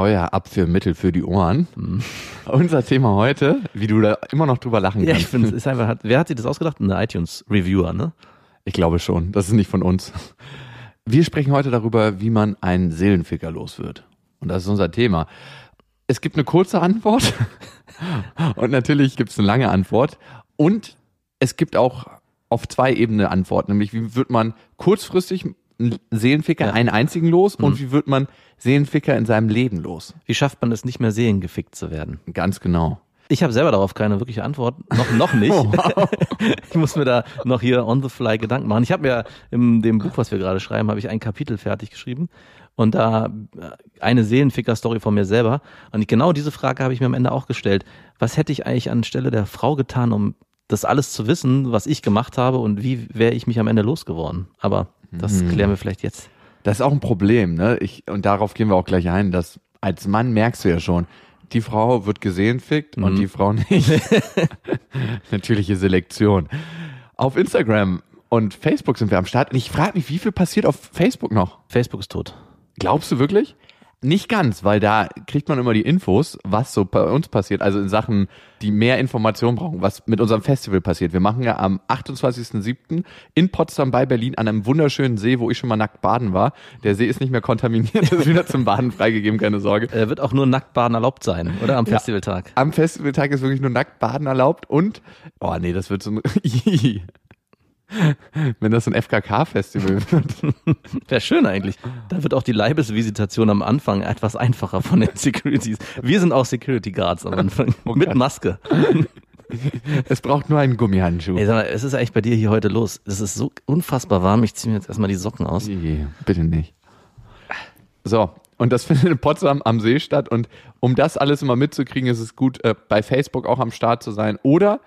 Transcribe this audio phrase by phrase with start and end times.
[0.00, 1.68] Euer Abführmittel für die Ohren.
[2.46, 5.20] Unser Thema heute, wie du da immer noch drüber lachen Ja, kannst.
[5.20, 6.80] ich finde, es ist einfach, wer hat sich das ausgedacht?
[6.80, 8.12] Ein iTunes-Reviewer, ne?
[8.64, 9.30] Ich glaube schon.
[9.30, 10.10] Das ist nicht von uns.
[11.04, 14.04] Wir sprechen heute darüber, wie man einen Seelenficker los wird.
[14.38, 15.26] Und das ist unser Thema.
[16.06, 17.34] Es gibt eine kurze Antwort
[18.56, 20.16] und natürlich gibt es eine lange Antwort.
[20.56, 20.96] Und
[21.40, 22.06] es gibt auch
[22.48, 25.44] auf zwei Ebenen eine Antwort, nämlich wie wird man kurzfristig
[25.80, 26.72] einen Seelenficker, Ja.
[26.72, 30.14] einen einzigen los und wie wird man Seelenficker in seinem Leben los.
[30.26, 32.20] Wie schafft man es nicht mehr seelengefickt zu werden?
[32.32, 33.00] Ganz genau.
[33.28, 34.74] Ich habe selber darauf keine wirkliche Antwort.
[34.92, 35.54] Noch, noch nicht.
[36.68, 38.82] ich muss mir da noch hier on the fly Gedanken machen.
[38.82, 41.90] Ich habe mir in dem Buch, was wir gerade schreiben, habe ich ein Kapitel fertig
[41.90, 42.28] geschrieben.
[42.74, 45.60] Und da äh, eine Seelenficker-Story von mir selber.
[45.92, 47.84] Und genau diese Frage habe ich mir am Ende auch gestellt.
[48.18, 50.34] Was hätte ich eigentlich anstelle der Frau getan, um
[50.70, 53.82] das alles zu wissen, was ich gemacht habe und wie wäre ich mich am Ende
[53.82, 54.46] losgeworden?
[54.60, 56.30] Aber das klären wir vielleicht jetzt.
[56.62, 57.78] Das ist auch ein Problem, ne?
[57.80, 61.06] Ich, und darauf gehen wir auch gleich ein, dass als Mann merkst du ja schon,
[61.52, 63.90] die Frau wird gesehen fickt und die Frau nicht.
[65.32, 66.48] Natürliche Selektion.
[67.16, 69.50] Auf Instagram und Facebook sind wir am Start.
[69.50, 71.58] Und ich frage mich, wie viel passiert auf Facebook noch?
[71.66, 72.36] Facebook ist tot.
[72.78, 73.56] Glaubst du wirklich?
[74.02, 77.60] Nicht ganz, weil da kriegt man immer die Infos, was so bei uns passiert.
[77.60, 78.28] Also in Sachen,
[78.62, 81.12] die mehr Informationen brauchen, was mit unserem Festival passiert.
[81.12, 83.04] Wir machen ja am 28.07.
[83.34, 86.54] in Potsdam bei Berlin an einem wunderschönen See, wo ich schon mal nackt baden war.
[86.82, 89.92] Der See ist nicht mehr kontaminiert, ist wieder zum Baden freigegeben, keine Sorge.
[89.92, 91.76] Äh, wird auch nur Nacktbaden erlaubt sein, oder?
[91.76, 92.52] Am Festivaltag.
[92.54, 95.02] Am Festivaltag ist wirklich nur nackt baden erlaubt und,
[95.40, 96.20] oh nee, das wird so ein,
[98.60, 100.54] wenn das ein FKK-Festival wird.
[101.08, 101.76] Wäre schön eigentlich.
[102.08, 105.78] Da wird auch die Leibesvisitation am Anfang etwas einfacher von den Securities.
[106.02, 107.74] Wir sind auch Security Guards am Anfang.
[107.84, 108.14] Mit Gott.
[108.14, 108.58] Maske.
[110.08, 111.36] Es braucht nur einen Gummihandschuh.
[111.36, 113.00] Ey, mal, es ist eigentlich bei dir hier heute los.
[113.04, 114.44] Es ist so unfassbar warm.
[114.44, 115.66] Ich ziehe mir jetzt erstmal die Socken aus.
[115.66, 116.74] Nee, bitte nicht.
[118.04, 120.28] So, und das findet in Potsdam am See statt.
[120.28, 120.48] Und
[120.80, 124.12] um das alles immer mitzukriegen, ist es gut, äh, bei Facebook auch am Start zu
[124.12, 124.80] sein oder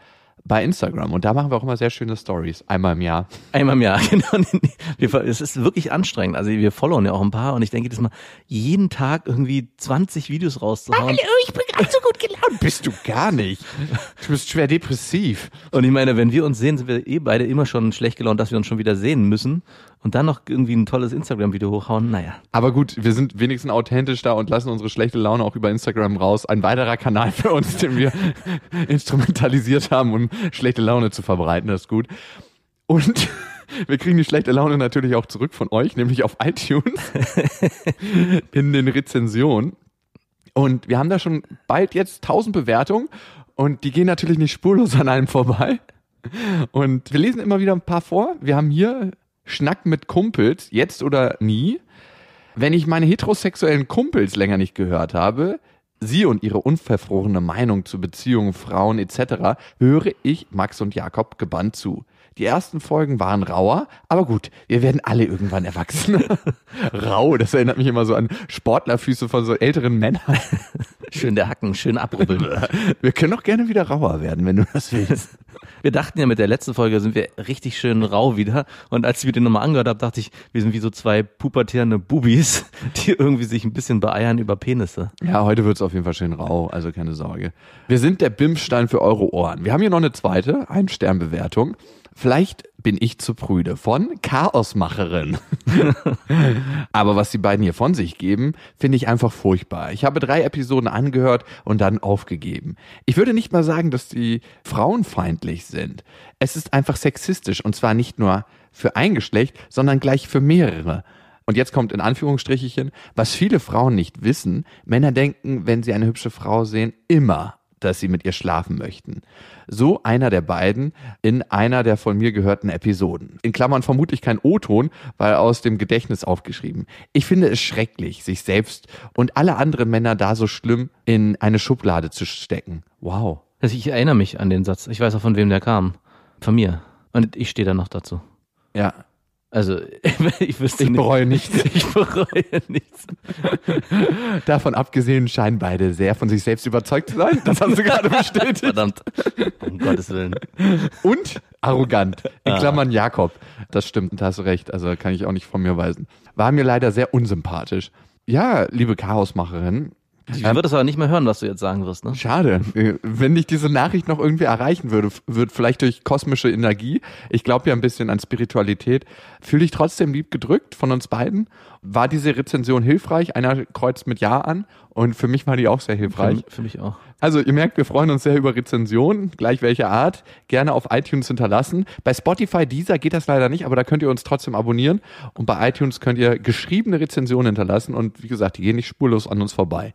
[0.45, 1.13] bei Instagram.
[1.13, 3.27] Und da machen wir auch immer sehr schöne Stories, einmal im Jahr.
[3.51, 4.43] Einmal im Jahr, genau.
[4.97, 6.35] Es ist wirklich anstrengend.
[6.35, 8.11] Also wir followen ja auch ein paar und ich denke, das mal
[8.47, 11.17] jeden Tag irgendwie 20 Videos rauszuhauen.
[11.45, 12.59] ich bin gerade so gut gelaunt.
[12.59, 13.63] Bist du gar nicht.
[14.21, 15.49] Du bist schwer depressiv.
[15.71, 18.39] Und ich meine, wenn wir uns sehen, sind wir eh beide immer schon schlecht gelaunt,
[18.39, 19.63] dass wir uns schon wieder sehen müssen.
[20.03, 22.11] Und dann noch irgendwie ein tolles Instagram-Video hochhauen.
[22.11, 22.35] Naja.
[22.51, 26.17] Aber gut, wir sind wenigstens authentisch da und lassen unsere schlechte Laune auch über Instagram
[26.17, 26.45] raus.
[26.45, 28.11] Ein weiterer Kanal für uns, den wir
[28.89, 31.69] instrumentalisiert haben, um schlechte Laune zu verbreiten.
[31.69, 32.07] Das ist gut.
[32.85, 33.29] Und
[33.87, 37.13] wir kriegen die schlechte Laune natürlich auch zurück von euch, nämlich auf iTunes
[38.51, 39.77] in den Rezensionen.
[40.53, 43.07] Und wir haben da schon bald jetzt 1000 Bewertungen
[43.55, 45.79] und die gehen natürlich nicht spurlos an einem vorbei.
[46.71, 48.35] Und wir lesen immer wieder ein paar vor.
[48.41, 49.11] Wir haben hier
[49.45, 51.79] Schnack mit Kumpels, jetzt oder nie.
[52.55, 55.59] Wenn ich meine heterosexuellen Kumpels länger nicht gehört habe,
[55.99, 61.75] sie und ihre unverfrorene Meinung zu Beziehungen, Frauen etc., höre ich Max und Jakob gebannt
[61.75, 62.05] zu.
[62.37, 66.23] Die ersten Folgen waren rauer, aber gut, wir werden alle irgendwann erwachsen.
[66.93, 70.21] Rau, das erinnert mich immer so an Sportlerfüße von so älteren Männern.
[71.11, 72.43] Schön der Hacken, schön abrubbeln.
[73.01, 75.37] Wir können auch gerne wieder rauer werden, wenn du das willst.
[75.83, 78.65] Wir dachten ja, mit der letzten Folge sind wir richtig schön rau wieder.
[78.89, 81.21] Und als ich mir den nochmal angehört habe, dachte ich, wir sind wie so zwei
[81.21, 82.65] pubertierende Bubis,
[83.05, 85.11] die irgendwie sich ein bisschen beeiern über Penisse.
[85.21, 87.53] Ja, heute wird's auf jeden Fall schön rau, also keine Sorge.
[87.87, 89.65] Wir sind der Bimstein für eure Ohren.
[89.65, 91.77] Wir haben hier noch eine zweite, ein Sternbewertung.
[92.15, 95.37] Vielleicht bin ich zu prüde von Chaosmacherin.
[96.91, 99.93] Aber was die beiden hier von sich geben, finde ich einfach furchtbar.
[99.93, 102.75] Ich habe drei Episoden angehört und dann aufgegeben.
[103.05, 106.03] Ich würde nicht mal sagen, dass die frauenfeindlich sind.
[106.39, 111.03] Es ist einfach sexistisch und zwar nicht nur für ein Geschlecht, sondern gleich für mehrere.
[111.45, 116.05] Und jetzt kommt in Anführungsstrichchen, was viele Frauen nicht wissen, Männer denken, wenn sie eine
[116.05, 119.21] hübsche Frau sehen, immer dass sie mit ihr schlafen möchten.
[119.67, 123.37] So einer der beiden in einer der von mir gehörten Episoden.
[123.41, 126.85] In Klammern vermutlich kein O-Ton, weil aus dem Gedächtnis aufgeschrieben.
[127.13, 131.59] Ich finde es schrecklich, sich selbst und alle anderen Männer da so schlimm in eine
[131.59, 132.83] Schublade zu stecken.
[133.01, 133.39] Wow.
[133.61, 134.87] Also ich erinnere mich an den Satz.
[134.87, 135.93] Ich weiß auch, von wem der kam.
[136.41, 136.81] Von mir.
[137.13, 138.21] Und ich stehe da noch dazu.
[138.75, 138.93] Ja.
[139.53, 139.79] Also
[140.39, 141.63] ich wüsste Ich bereue nichts.
[141.73, 143.05] Ich bereue nichts.
[144.45, 147.39] Davon abgesehen scheinen beide sehr von sich selbst überzeugt zu sein.
[147.45, 148.59] Das haben sie gerade bestätigt.
[148.61, 149.01] Verdammt.
[149.61, 150.33] Um Gottes Willen.
[151.03, 152.23] Und arrogant.
[152.45, 153.31] In Klammern Jakob.
[153.69, 154.73] Das stimmt, da hast du recht.
[154.73, 156.07] Also kann ich auch nicht von mir weisen.
[156.35, 157.91] War mir leider sehr unsympathisch.
[158.25, 159.91] Ja, liebe Chaosmacherin.
[160.27, 162.15] Ich würde es aber nicht mehr hören, was du jetzt sagen wirst, ne?
[162.15, 162.61] Schade.
[162.75, 167.01] Äh, Wenn dich diese Nachricht noch irgendwie erreichen würde, wird vielleicht durch kosmische Energie.
[167.29, 169.05] Ich glaube ja ein bisschen an Spiritualität.
[169.41, 171.49] Fühle dich trotzdem lieb gedrückt von uns beiden.
[171.85, 173.35] War diese Rezension hilfreich?
[173.35, 176.43] Einer kreuzt mit Ja an und für mich war die auch sehr hilfreich.
[176.47, 176.95] Für, für mich auch.
[177.19, 180.23] Also ihr merkt, wir freuen uns sehr über Rezensionen, gleich welcher Art.
[180.47, 181.85] Gerne auf iTunes hinterlassen.
[182.03, 185.01] Bei Spotify, dieser geht das leider nicht, aber da könnt ihr uns trotzdem abonnieren.
[185.33, 187.95] Und bei iTunes könnt ihr geschriebene Rezensionen hinterlassen.
[187.95, 189.93] Und wie gesagt, die gehen nicht spurlos an uns vorbei.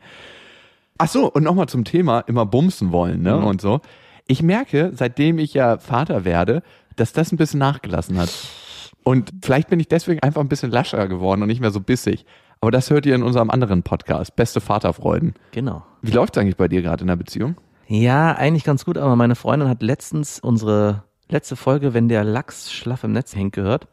[0.99, 3.37] Ach so, und nochmal zum Thema immer bumsen wollen ne?
[3.37, 3.81] und so.
[4.27, 6.63] Ich merke, seitdem ich ja Vater werde,
[6.97, 8.31] dass das ein bisschen nachgelassen hat.
[9.09, 12.27] Und vielleicht bin ich deswegen einfach ein bisschen lascher geworden und nicht mehr so bissig.
[12.61, 15.33] Aber das hört ihr in unserem anderen Podcast, Beste Vaterfreuden.
[15.53, 15.83] Genau.
[16.03, 17.57] Wie läuft's eigentlich bei dir gerade in der Beziehung?
[17.87, 22.71] Ja, eigentlich ganz gut, aber meine Freundin hat letztens unsere letzte Folge, wenn der Lachs
[22.71, 23.89] schlaff im Netz hängt, gehört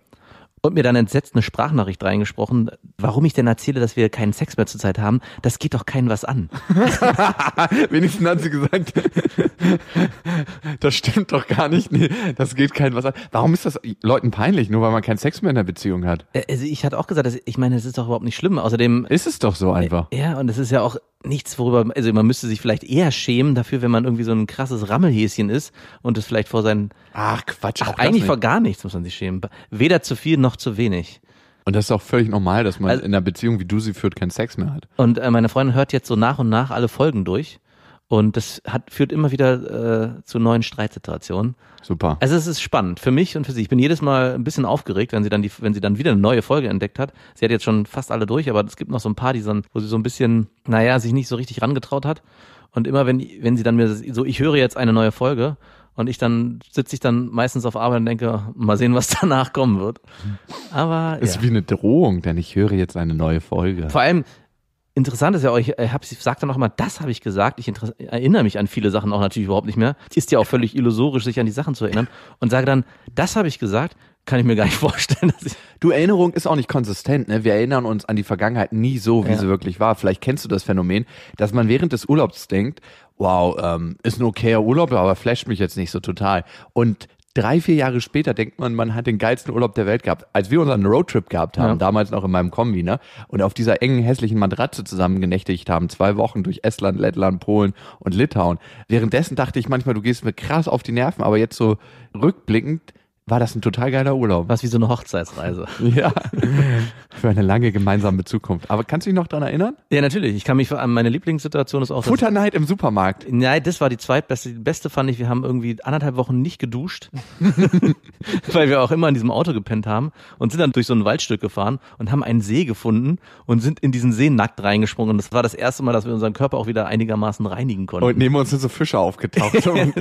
[0.65, 4.57] und mir dann entsetzt eine Sprachnachricht reingesprochen, warum ich denn erzähle, dass wir keinen Sex
[4.57, 5.21] mehr zurzeit haben.
[5.41, 6.49] Das geht doch keinen was an.
[7.89, 8.93] Wenigstens hat sie gesagt,
[10.79, 11.91] das stimmt doch gar nicht.
[11.91, 13.13] Nee, das geht kein was an.
[13.31, 16.25] Warum ist das Leuten peinlich, nur weil man keinen Sex mehr in der Beziehung hat?
[16.33, 18.59] Äh, Also ich hatte auch gesagt, dass, ich meine, es ist doch überhaupt nicht schlimm.
[18.59, 20.07] Außerdem, Ist es doch so einfach.
[20.13, 23.55] ja, und es ist ja auch nichts, worüber, also man müsste sich vielleicht eher schämen
[23.55, 25.73] dafür, wenn man irgendwie so ein krasses Rammelhäschen ist
[26.03, 29.03] und es vielleicht vor seinen, Ach Quatsch, ach, das eigentlich vor gar nichts muss man
[29.03, 29.41] sich schämen.
[29.71, 31.21] Weder zu viel noch zu wenig.
[31.65, 33.93] Und das ist auch völlig normal, dass man Also- in einer Beziehung, wie du sie
[33.93, 34.87] führt, keinen Sex mehr hat.
[34.97, 37.59] Und äh, meine Freundin hört jetzt so nach und nach alle Folgen durch.
[38.07, 41.55] Und das hat, führt immer wieder äh, zu neuen Streitsituationen.
[41.81, 42.17] Super.
[42.19, 43.61] Also es ist spannend für mich und für sie.
[43.63, 46.11] Ich bin jedes Mal ein bisschen aufgeregt, wenn sie dann die, wenn sie dann wieder
[46.11, 47.13] eine neue Folge entdeckt hat.
[47.33, 49.41] Sie hat jetzt schon fast alle durch, aber es gibt noch so ein paar, die
[49.41, 52.21] dann, wo sie so ein bisschen, naja, sich nicht so richtig rangetraut hat.
[52.71, 55.57] Und immer wenn, wenn sie dann mir so, ich höre jetzt eine neue Folge
[55.95, 59.53] und ich dann sitze ich dann meistens auf Arbeit und denke, mal sehen, was danach
[59.53, 59.99] kommen wird.
[60.71, 61.41] Aber Ist ja.
[61.43, 63.89] wie eine Drohung, denn ich höre jetzt eine neue Folge.
[63.89, 64.23] Vor allem
[64.93, 67.21] interessant ist ja auch, ich äh, hab, ich sag dann noch mal, das habe ich
[67.21, 67.59] gesagt.
[67.59, 69.95] Ich erinnere mich an viele Sachen auch natürlich überhaupt nicht mehr.
[70.13, 72.07] Ist ja auch völlig illusorisch, sich an die Sachen zu erinnern.
[72.39, 75.53] Und sage dann, das habe ich gesagt, kann ich mir gar nicht vorstellen, dass ich.
[75.81, 77.27] Du, Erinnerung ist auch nicht konsistent.
[77.27, 77.43] Ne?
[77.43, 79.37] Wir erinnern uns an die Vergangenheit nie so, wie Ja.
[79.37, 79.95] sie wirklich war.
[79.95, 81.05] Vielleicht kennst du das Phänomen,
[81.37, 82.79] dass man während des Urlaubs denkt,
[83.17, 86.43] wow, ähm, ist ein okayer Urlaub, aber flasht mich jetzt nicht so total.
[86.73, 90.25] Und drei, vier Jahre später denkt man, man hat den geilsten Urlaub der Welt gehabt.
[90.33, 91.75] Als wir unseren Roadtrip gehabt haben, Ja.
[91.75, 92.99] damals noch in meinem Kombi, ne?
[93.27, 97.73] und auf dieser engen, hässlichen Matratze zusammen genächtigt haben, zwei Wochen durch Estland, Lettland, Polen
[97.99, 98.57] und Litauen.
[98.87, 101.77] Währenddessen dachte ich manchmal, du gehst mir krass auf die Nerven, aber jetzt so
[102.13, 102.93] rückblickend
[103.27, 104.49] war das ein total geiler Urlaub.
[104.49, 105.65] Was wie so eine Hochzeitsreise.
[105.95, 106.11] Ja,
[107.09, 108.69] für eine lange gemeinsame Zukunft.
[108.69, 109.75] Aber kannst du dich noch dran erinnern?
[109.91, 110.35] Ja, natürlich.
[110.35, 112.03] Ich kann mich an meine Lieblingssituation ist auch.
[112.03, 113.27] Futterneid im Supermarkt.
[113.29, 114.49] Nein, das war die zweitbeste.
[114.49, 117.09] Die beste fand ich, wir haben irgendwie anderthalb Wochen nicht geduscht,
[118.51, 121.05] weil wir auch immer in diesem Auto gepennt haben und sind dann durch so ein
[121.05, 125.11] Waldstück gefahren und haben einen See gefunden und sind in diesen See nackt reingesprungen.
[125.11, 128.05] Und das war das erste Mal, dass wir unseren Körper auch wieder einigermaßen reinigen konnten.
[128.05, 129.93] Und neben uns sind so Fische aufgetaucht und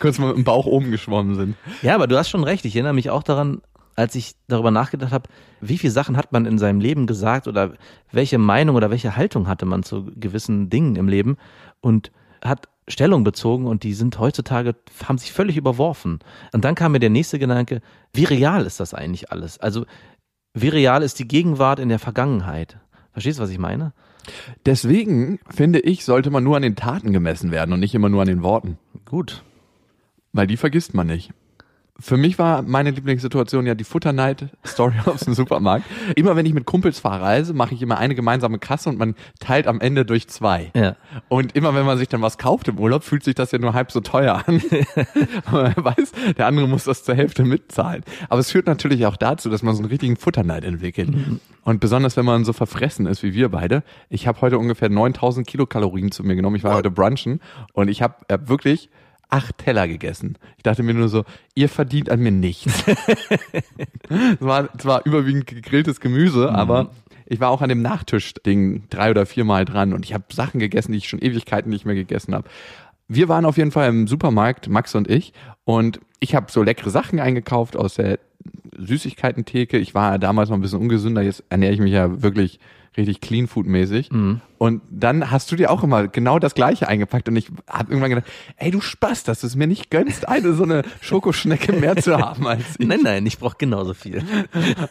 [0.00, 1.56] kurz mal mit dem Bauch oben geschwommen sind.
[1.82, 2.65] Ja, aber du hast schon recht.
[2.66, 3.62] Ich erinnere mich auch daran,
[3.94, 5.28] als ich darüber nachgedacht habe,
[5.60, 7.72] wie viele Sachen hat man in seinem Leben gesagt oder
[8.12, 11.36] welche Meinung oder welche Haltung hatte man zu gewissen Dingen im Leben
[11.80, 12.12] und
[12.44, 16.20] hat Stellung bezogen und die sind heutzutage, haben sich völlig überworfen.
[16.52, 17.80] Und dann kam mir der nächste Gedanke,
[18.12, 19.58] wie real ist das eigentlich alles?
[19.58, 19.86] Also,
[20.54, 22.78] wie real ist die Gegenwart in der Vergangenheit?
[23.12, 23.92] Verstehst du, was ich meine?
[24.66, 28.22] Deswegen, finde ich, sollte man nur an den Taten gemessen werden und nicht immer nur
[28.22, 28.78] an den Worten.
[29.04, 29.42] Gut.
[30.32, 31.32] Weil die vergisst man nicht.
[31.98, 35.86] Für mich war meine Lieblingssituation ja die Futterneid-Story aus dem Supermarkt.
[36.14, 39.66] Immer wenn ich mit Kumpels verreise, mache ich immer eine gemeinsame Kasse und man teilt
[39.66, 40.70] am Ende durch zwei.
[40.74, 40.96] Ja.
[41.28, 43.72] Und immer wenn man sich dann was kauft im Urlaub, fühlt sich das ja nur
[43.72, 44.60] halb so teuer an.
[45.46, 48.02] Aber man weiß, der andere muss das zur Hälfte mitzahlen.
[48.28, 51.08] Aber es führt natürlich auch dazu, dass man so einen richtigen Futterneid entwickelt.
[51.64, 53.82] Und besonders, wenn man so verfressen ist wie wir beide.
[54.10, 56.56] Ich habe heute ungefähr 9000 Kilokalorien zu mir genommen.
[56.56, 57.40] Ich war heute brunchen
[57.72, 58.90] und ich habe hab wirklich
[59.28, 60.38] acht Teller gegessen.
[60.56, 62.84] Ich dachte mir nur so, ihr verdient an mir nichts.
[64.08, 66.90] es war zwar überwiegend gegrilltes Gemüse, aber
[67.26, 70.92] ich war auch an dem Nachtisch-Ding drei oder viermal dran und ich habe Sachen gegessen,
[70.92, 72.48] die ich schon Ewigkeiten nicht mehr gegessen habe.
[73.08, 75.32] Wir waren auf jeden Fall im Supermarkt, Max und ich,
[75.64, 78.18] und ich habe so leckere Sachen eingekauft aus der
[78.76, 79.78] Süßigkeitentheke.
[79.78, 82.60] Ich war damals noch ein bisschen ungesünder, jetzt ernähre ich mich ja wirklich
[82.96, 84.10] richtig Clean Food mäßig.
[84.58, 88.10] Und dann hast du dir auch immer genau das Gleiche eingepackt und ich habe irgendwann
[88.10, 88.26] gedacht,
[88.56, 92.16] ey du Spaß, dass du es mir nicht gönnst, eine so eine Schokoschnecke mehr zu
[92.18, 92.86] haben als ich.
[92.86, 94.22] Nein, nein, ich brauche genauso viel.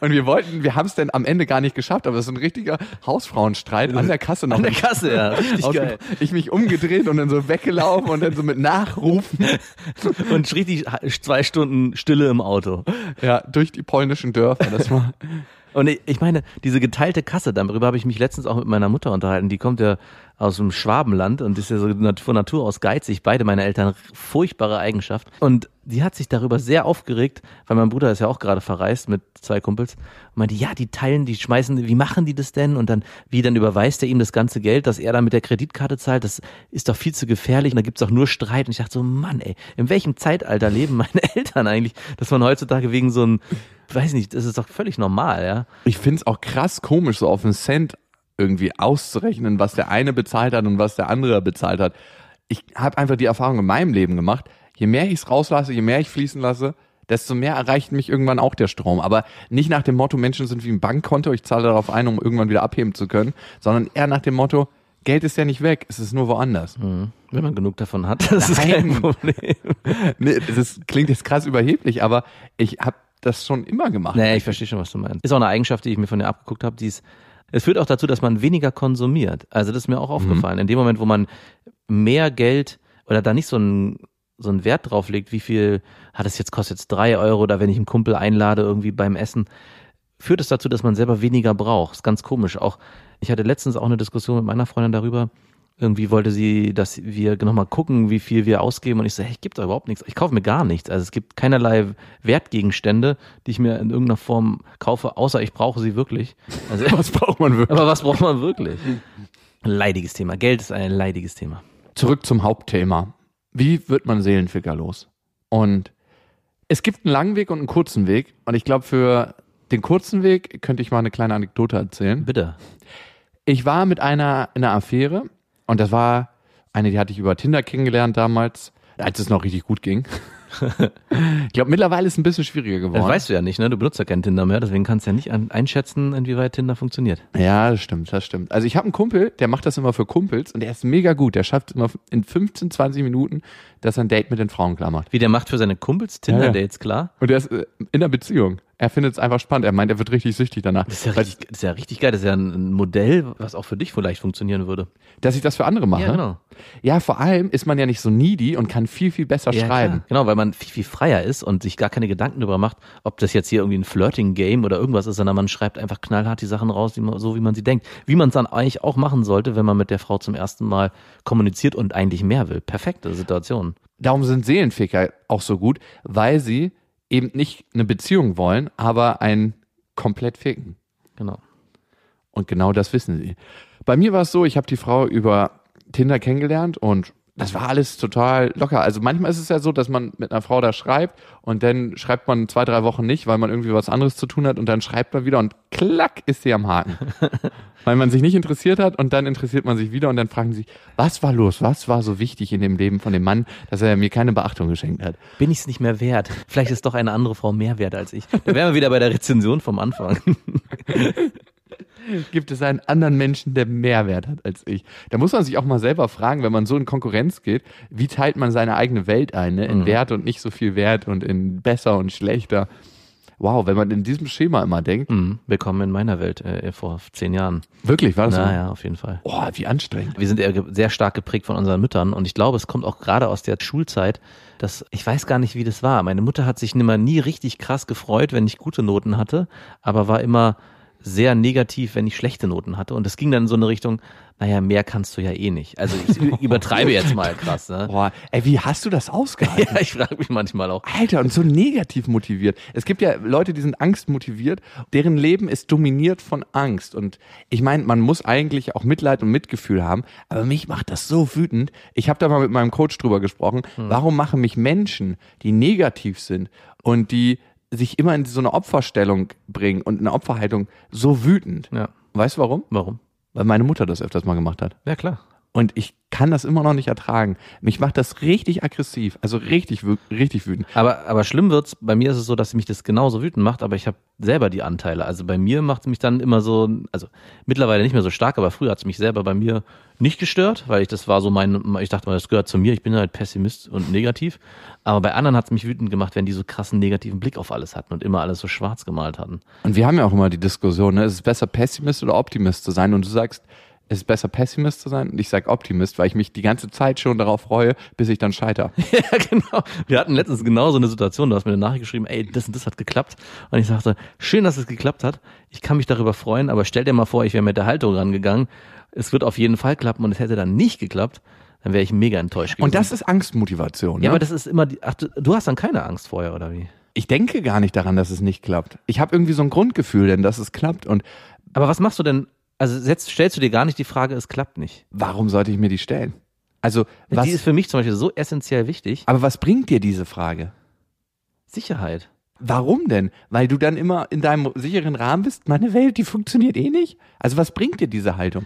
[0.02, 2.32] Und wir wollten, wir haben es dann am Ende gar nicht geschafft, aber es ist
[2.32, 4.58] ein richtiger Hausfrauenstreit an der Kasse noch.
[4.58, 5.30] An der Kasse, ja.
[5.30, 5.98] Richtig geil.
[6.20, 9.46] Ich mich umgedreht und dann so weggelaufen und dann so mit Nachrufen
[10.32, 10.86] Und richtig
[11.22, 12.84] zwei Stunden Stille im Auto.
[13.22, 14.66] ja, durch die polnischen Dörfer.
[14.72, 15.14] Das war
[15.75, 18.89] Und ich- ich meine, diese geteilte Kasse, darüber habe ich mich letztens auch mit meiner
[18.89, 19.50] Mutter unterhalten.
[19.50, 19.98] Die kommt ja
[20.38, 21.88] aus dem Schwabenland und ist ja so
[22.22, 23.24] von Natur aus geizig.
[23.24, 25.27] Beide meine Eltern, furchtbare Eigenschaft.
[25.39, 29.08] Und die hat sich darüber sehr aufgeregt, weil mein Bruder ist ja auch gerade verreist
[29.08, 29.94] mit zwei Kumpels.
[29.96, 32.75] Und meinte, ja, die teilen, die schmeißen, wie machen die das denn?
[32.75, 35.41] Und dann, wie dann überweist er ihm das ganze Geld, dass er dann mit der
[35.41, 36.24] Kreditkarte zahlt?
[36.24, 36.41] Das
[36.72, 37.72] ist doch viel zu gefährlich.
[37.74, 38.67] Und da gibt's auch nur Streit.
[38.67, 42.44] Und ich dachte so, Mann, ey, in welchem Zeitalter leben meine Eltern eigentlich, dass man
[42.44, 43.39] heutzutage wegen so einem,
[43.94, 45.65] weiß nicht, das ist doch völlig normal, ja.
[45.86, 47.98] Ich finde es auch krass komisch, so auf einen Cent
[48.38, 51.94] irgendwie auszurechnen, was der eine bezahlt hat und was der andere bezahlt hat.
[52.48, 55.82] Ich habe einfach die Erfahrung in meinem Leben gemacht, je mehr ich es rauslasse, je
[55.82, 56.75] mehr ich fließen lasse,
[57.10, 59.00] desto mehr erreicht mich irgendwann auch der Strom.
[59.00, 62.20] Aber nicht nach dem Motto, Menschen sind wie ein Bankkonto, ich zahle darauf ein, um
[62.20, 64.68] irgendwann wieder abheben zu können, sondern eher nach dem Motto,
[65.04, 66.80] Geld ist ja nicht weg, es ist nur woanders.
[66.80, 68.72] Wenn man genug davon hat, das ist Nein.
[68.72, 69.56] kein Problem.
[70.18, 72.24] Nee, das klingt jetzt krass überheblich, aber
[72.58, 74.15] ich habe das schon immer gemacht.
[74.15, 75.24] Naja, ich verstehe schon, was du meinst.
[75.24, 77.03] Ist auch eine Eigenschaft, die ich mir von dir abgeguckt habe, die ist,
[77.51, 79.48] es führt auch dazu, dass man weniger konsumiert.
[79.50, 80.60] Also das ist mir auch aufgefallen.
[80.60, 81.27] In dem Moment, wo man
[81.88, 83.98] mehr Geld oder da nicht so ein
[84.38, 85.82] so einen Wert drauf legt, wie viel
[86.13, 89.15] hat es jetzt kostet jetzt drei Euro oder wenn ich einen Kumpel einlade irgendwie beim
[89.15, 89.46] Essen,
[90.20, 91.96] führt es dazu, dass man selber weniger braucht.
[91.96, 92.58] Ist ganz komisch.
[92.58, 92.77] Auch
[93.20, 95.29] ich hatte letztens auch eine Diskussion mit meiner Freundin darüber.
[95.77, 99.01] Irgendwie wollte sie, dass wir nochmal gucken, wie viel wir ausgeben.
[99.01, 100.05] Und ich so, hey, ich gebe da überhaupt nichts.
[100.08, 100.89] Ich kaufe mir gar nichts.
[100.89, 101.88] Also es gibt keinerlei
[102.24, 106.38] Wertgegenstände, die ich mir in irgendeiner Form kaufe, außer ich brauche sie wirklich.
[106.70, 107.77] Also, Was braucht man wirklich?
[107.77, 108.79] aber was braucht man wirklich?
[109.63, 110.38] Ein leidiges Thema.
[110.38, 111.62] Geld ist ein leidiges Thema.
[111.96, 113.13] Zurück zum Hauptthema.
[113.51, 115.10] Wie wird man Seelenficker los?
[115.50, 115.91] Und
[116.70, 118.34] es gibt einen langen Weg und einen kurzen Weg.
[118.46, 119.36] Und ich glaube, für
[119.72, 122.24] den kurzen Weg könnte ich mal eine kleine Anekdote erzählen.
[122.24, 122.55] Bitte.
[123.46, 125.24] Ich war mit einer in einer Affäre
[125.67, 126.29] und das war
[126.74, 130.05] eine, die hatte ich über Tinder kennengelernt damals, als es noch richtig gut ging.
[131.48, 133.10] ich glaube, mittlerweile ist es ein bisschen schwieriger Das geworden.
[133.10, 133.69] weißt du ja nicht, ne?
[133.69, 137.22] Du benutzt ja keinen Tinder mehr, deswegen kannst du ja nicht einschätzen, inwieweit Tinder funktioniert.
[137.38, 138.51] Ja, das stimmt, das stimmt.
[138.51, 141.13] Also ich habe einen Kumpel, der macht das immer für Kumpels und der ist mega
[141.13, 141.36] gut.
[141.36, 143.41] Der schafft immer in 15, 20 Minuten,
[143.86, 145.13] dass er ein Date mit den Frauen klar macht.
[145.13, 147.12] Wie der macht für seine Kumpels Tinder-Dates, klar.
[147.20, 148.60] Und der ist äh, in einer Beziehung.
[148.77, 149.63] Er findet es einfach spannend.
[149.65, 150.84] Er meint, er wird richtig süchtig danach.
[150.84, 152.12] Das ist, ja Weil- richtig, das ist ja richtig geil.
[152.12, 154.88] Das ist ja ein Modell, was auch für dich vielleicht funktionieren würde.
[155.22, 156.01] dass ich das für andere mache.
[156.04, 156.38] Ja, genau.
[156.82, 159.65] Ja, vor allem ist man ja nicht so needy und kann viel, viel besser Ja,
[159.65, 159.94] schreiben.
[159.94, 160.06] klar.
[160.10, 163.18] Genau, weil man viel, viel freier ist und sich gar keine Gedanken darüber macht, ob
[163.20, 166.46] das jetzt hier irgendwie ein Flirting-Game oder irgendwas ist, sondern man schreibt einfach knallhart die
[166.46, 167.86] Sachen raus, die man, so wie man sie denkt.
[168.06, 170.65] Wie man es dann eigentlich auch machen sollte, wenn man mit der Frau zum ersten
[170.65, 170.92] Mal
[171.24, 172.60] kommuniziert und eigentlich mehr will.
[172.60, 173.75] Perfekte Situation.
[173.98, 176.72] Darum sind Seelenficker auch so gut, weil sie
[177.10, 179.54] eben nicht eine Beziehung wollen, aber ein
[179.96, 180.75] komplett ficken.
[181.16, 181.40] Genau.
[182.32, 183.36] Und genau das wissen sie.
[183.86, 185.62] Bei mir war es so, ich habe die Frau über
[185.92, 188.80] Tinder kennengelernt und das war alles total locker.
[188.82, 191.98] Also manchmal ist es ja so, dass man mit einer Frau da schreibt und dann
[191.98, 194.68] schreibt man zwei, drei Wochen nicht, weil man irgendwie was anderes zu tun hat und
[194.68, 196.98] dann schreibt man wieder und klack ist sie am Haken.
[197.84, 200.54] weil man sich nicht interessiert hat und dann interessiert man sich wieder und dann fragen
[200.54, 200.65] sie,
[200.96, 201.62] was war los?
[201.62, 204.70] Was war so wichtig in dem Leben von dem Mann, dass er mir keine Beachtung
[204.70, 205.15] geschenkt hat?
[205.38, 206.30] Bin ich es nicht mehr wert?
[206.48, 208.25] Vielleicht ist doch eine andere Frau mehr wert als ich.
[208.46, 210.20] Da wären wir wieder bei der Rezension vom Anfang.
[212.32, 214.84] Gibt es einen anderen Menschen, der mehr Wert hat als ich?
[215.10, 218.08] Da muss man sich auch mal selber fragen, wenn man so in Konkurrenz geht, wie
[218.08, 219.66] teilt man seine eigene Welt ein, ne?
[219.66, 222.68] in Wert und nicht so viel Wert und in besser und schlechter.
[223.38, 225.40] Wow, wenn man in diesem Schema immer denkt, Mhm.
[225.46, 227.64] Willkommen in meiner Welt äh, vor zehn Jahren.
[227.84, 228.42] wirklich, war das so?
[228.42, 229.20] Naja, auf jeden Fall.
[229.24, 230.18] Oh, wie anstrengend.
[230.18, 233.00] Wir sind eher sehr stark geprägt von unseren Müttern und ich glaube, es kommt auch
[233.00, 234.22] gerade aus der Schulzeit,
[234.58, 236.02] dass ich weiß gar nicht, wie das war.
[236.04, 239.50] Meine Mutter hat sich nimmer nie richtig krass gefreut, wenn ich gute Noten hatte,
[239.82, 240.56] aber war immer
[241.06, 244.02] sehr negativ, wenn ich schlechte Noten hatte und es ging dann in so eine Richtung,
[244.40, 245.80] naja, mehr kannst du ja eh nicht.
[245.80, 247.70] Also ich übertreibe jetzt mal krass.
[247.70, 247.88] Ne?
[247.90, 249.76] Boah, ey, wie hast du das ausgehalten?
[249.76, 250.84] Ja, ich frage mich manchmal auch.
[250.84, 252.58] Alter, und so negativ motiviert.
[252.74, 254.62] Es gibt ja Leute, die sind angstmotiviert,
[254.94, 256.96] deren Leben ist dominiert von Angst.
[256.96, 257.20] Und
[257.50, 261.36] ich meine, man muss eigentlich auch Mitleid und Mitgefühl haben, aber mich macht das so
[261.36, 261.72] wütend.
[261.94, 263.62] Ich habe da mal mit meinem Coach drüber gesprochen.
[263.78, 266.50] Warum machen mich Menschen, die negativ sind
[266.82, 267.40] und die
[267.77, 271.70] sich immer in so eine Opferstellung bringen und eine Opferhaltung so wütend?
[271.72, 271.89] Ja.
[272.13, 272.63] Weißt du warum?
[272.70, 273.00] Warum?
[273.34, 274.75] Weil meine Mutter das öfters mal gemacht hat.
[274.86, 275.20] Ja, klar.
[275.51, 277.38] Und ich kann das immer noch nicht ertragen.
[277.62, 280.67] Mich macht das richtig aggressiv, also richtig, richtig wütend.
[280.74, 281.77] Aber, aber schlimm wird's.
[281.79, 284.50] Bei mir ist es so, dass mich das genauso wütend macht, aber ich habe selber
[284.50, 285.05] die Anteile.
[285.05, 287.08] Also bei mir macht es mich dann immer so, also
[287.46, 289.63] mittlerweile nicht mehr so stark, aber früher hat es mich selber bei mir
[290.00, 292.74] nicht gestört, weil ich das war so mein, ich dachte mal, das gehört zu mir,
[292.74, 294.40] ich bin halt Pessimist und negativ.
[294.84, 297.52] Aber bei anderen hat es mich wütend gemacht, wenn die so krassen negativen Blick auf
[297.52, 299.40] alles hatten und immer alles so schwarz gemalt hatten.
[299.64, 301.06] Und wir haben ja auch immer die Diskussion, ne?
[301.06, 302.94] ist es besser Pessimist oder Optimist zu sein?
[302.94, 303.44] Und du sagst,
[303.88, 305.10] es ist besser Pessimist zu sein?
[305.10, 308.18] Und ich sag Optimist, weil ich mich die ganze Zeit schon darauf freue, bis ich
[308.18, 308.72] dann scheiter.
[308.92, 309.63] Ja, genau.
[309.88, 312.48] Wir hatten letztens genau so eine Situation, du hast mir eine Nachricht geschrieben, ey, das
[312.48, 313.15] und das hat geklappt.
[313.51, 315.20] Und ich sagte, schön, dass es geklappt hat.
[315.50, 317.96] Ich kann mich darüber freuen, aber stell dir mal vor, ich wäre mit der Haltung
[317.96, 318.48] rangegangen.
[318.92, 321.22] Es wird auf jeden Fall klappen und es hätte dann nicht geklappt,
[321.63, 322.65] dann wäre ich mega enttäuscht gewesen.
[322.65, 324.00] Und das ist Angstmotivation.
[324.00, 324.06] Ne?
[324.06, 326.51] ja, aber das ist immer die, ach, du, du hast dann keine Angst vorher, oder
[326.51, 326.68] wie?
[326.96, 328.80] ich denke gar nicht daran, dass es nicht klappt.
[328.88, 330.88] Ich habe irgendwie so ein Grundgefühl, denn dass es klappt.
[330.88, 331.04] Und
[331.54, 332.27] Aber was machst du denn,
[332.58, 334.86] also setzt, stellst du dir gar nicht die Frage, es klappt nicht?
[334.92, 336.14] warum sollte ich mir die stellen?
[336.62, 339.04] Also, was, Die ist für mich zum Beispiel so essentiell wichtig.
[339.06, 340.52] aber was bringt dir diese Frage?
[341.46, 342.10] Sicherheit.
[342.40, 343.12] Warum denn?
[343.30, 345.48] Weil du dann immer in deinem sicheren Rahmen bist?
[345.48, 346.98] Meine Welt, die funktioniert eh nicht.
[347.18, 348.46] Also was bringt dir diese Haltung?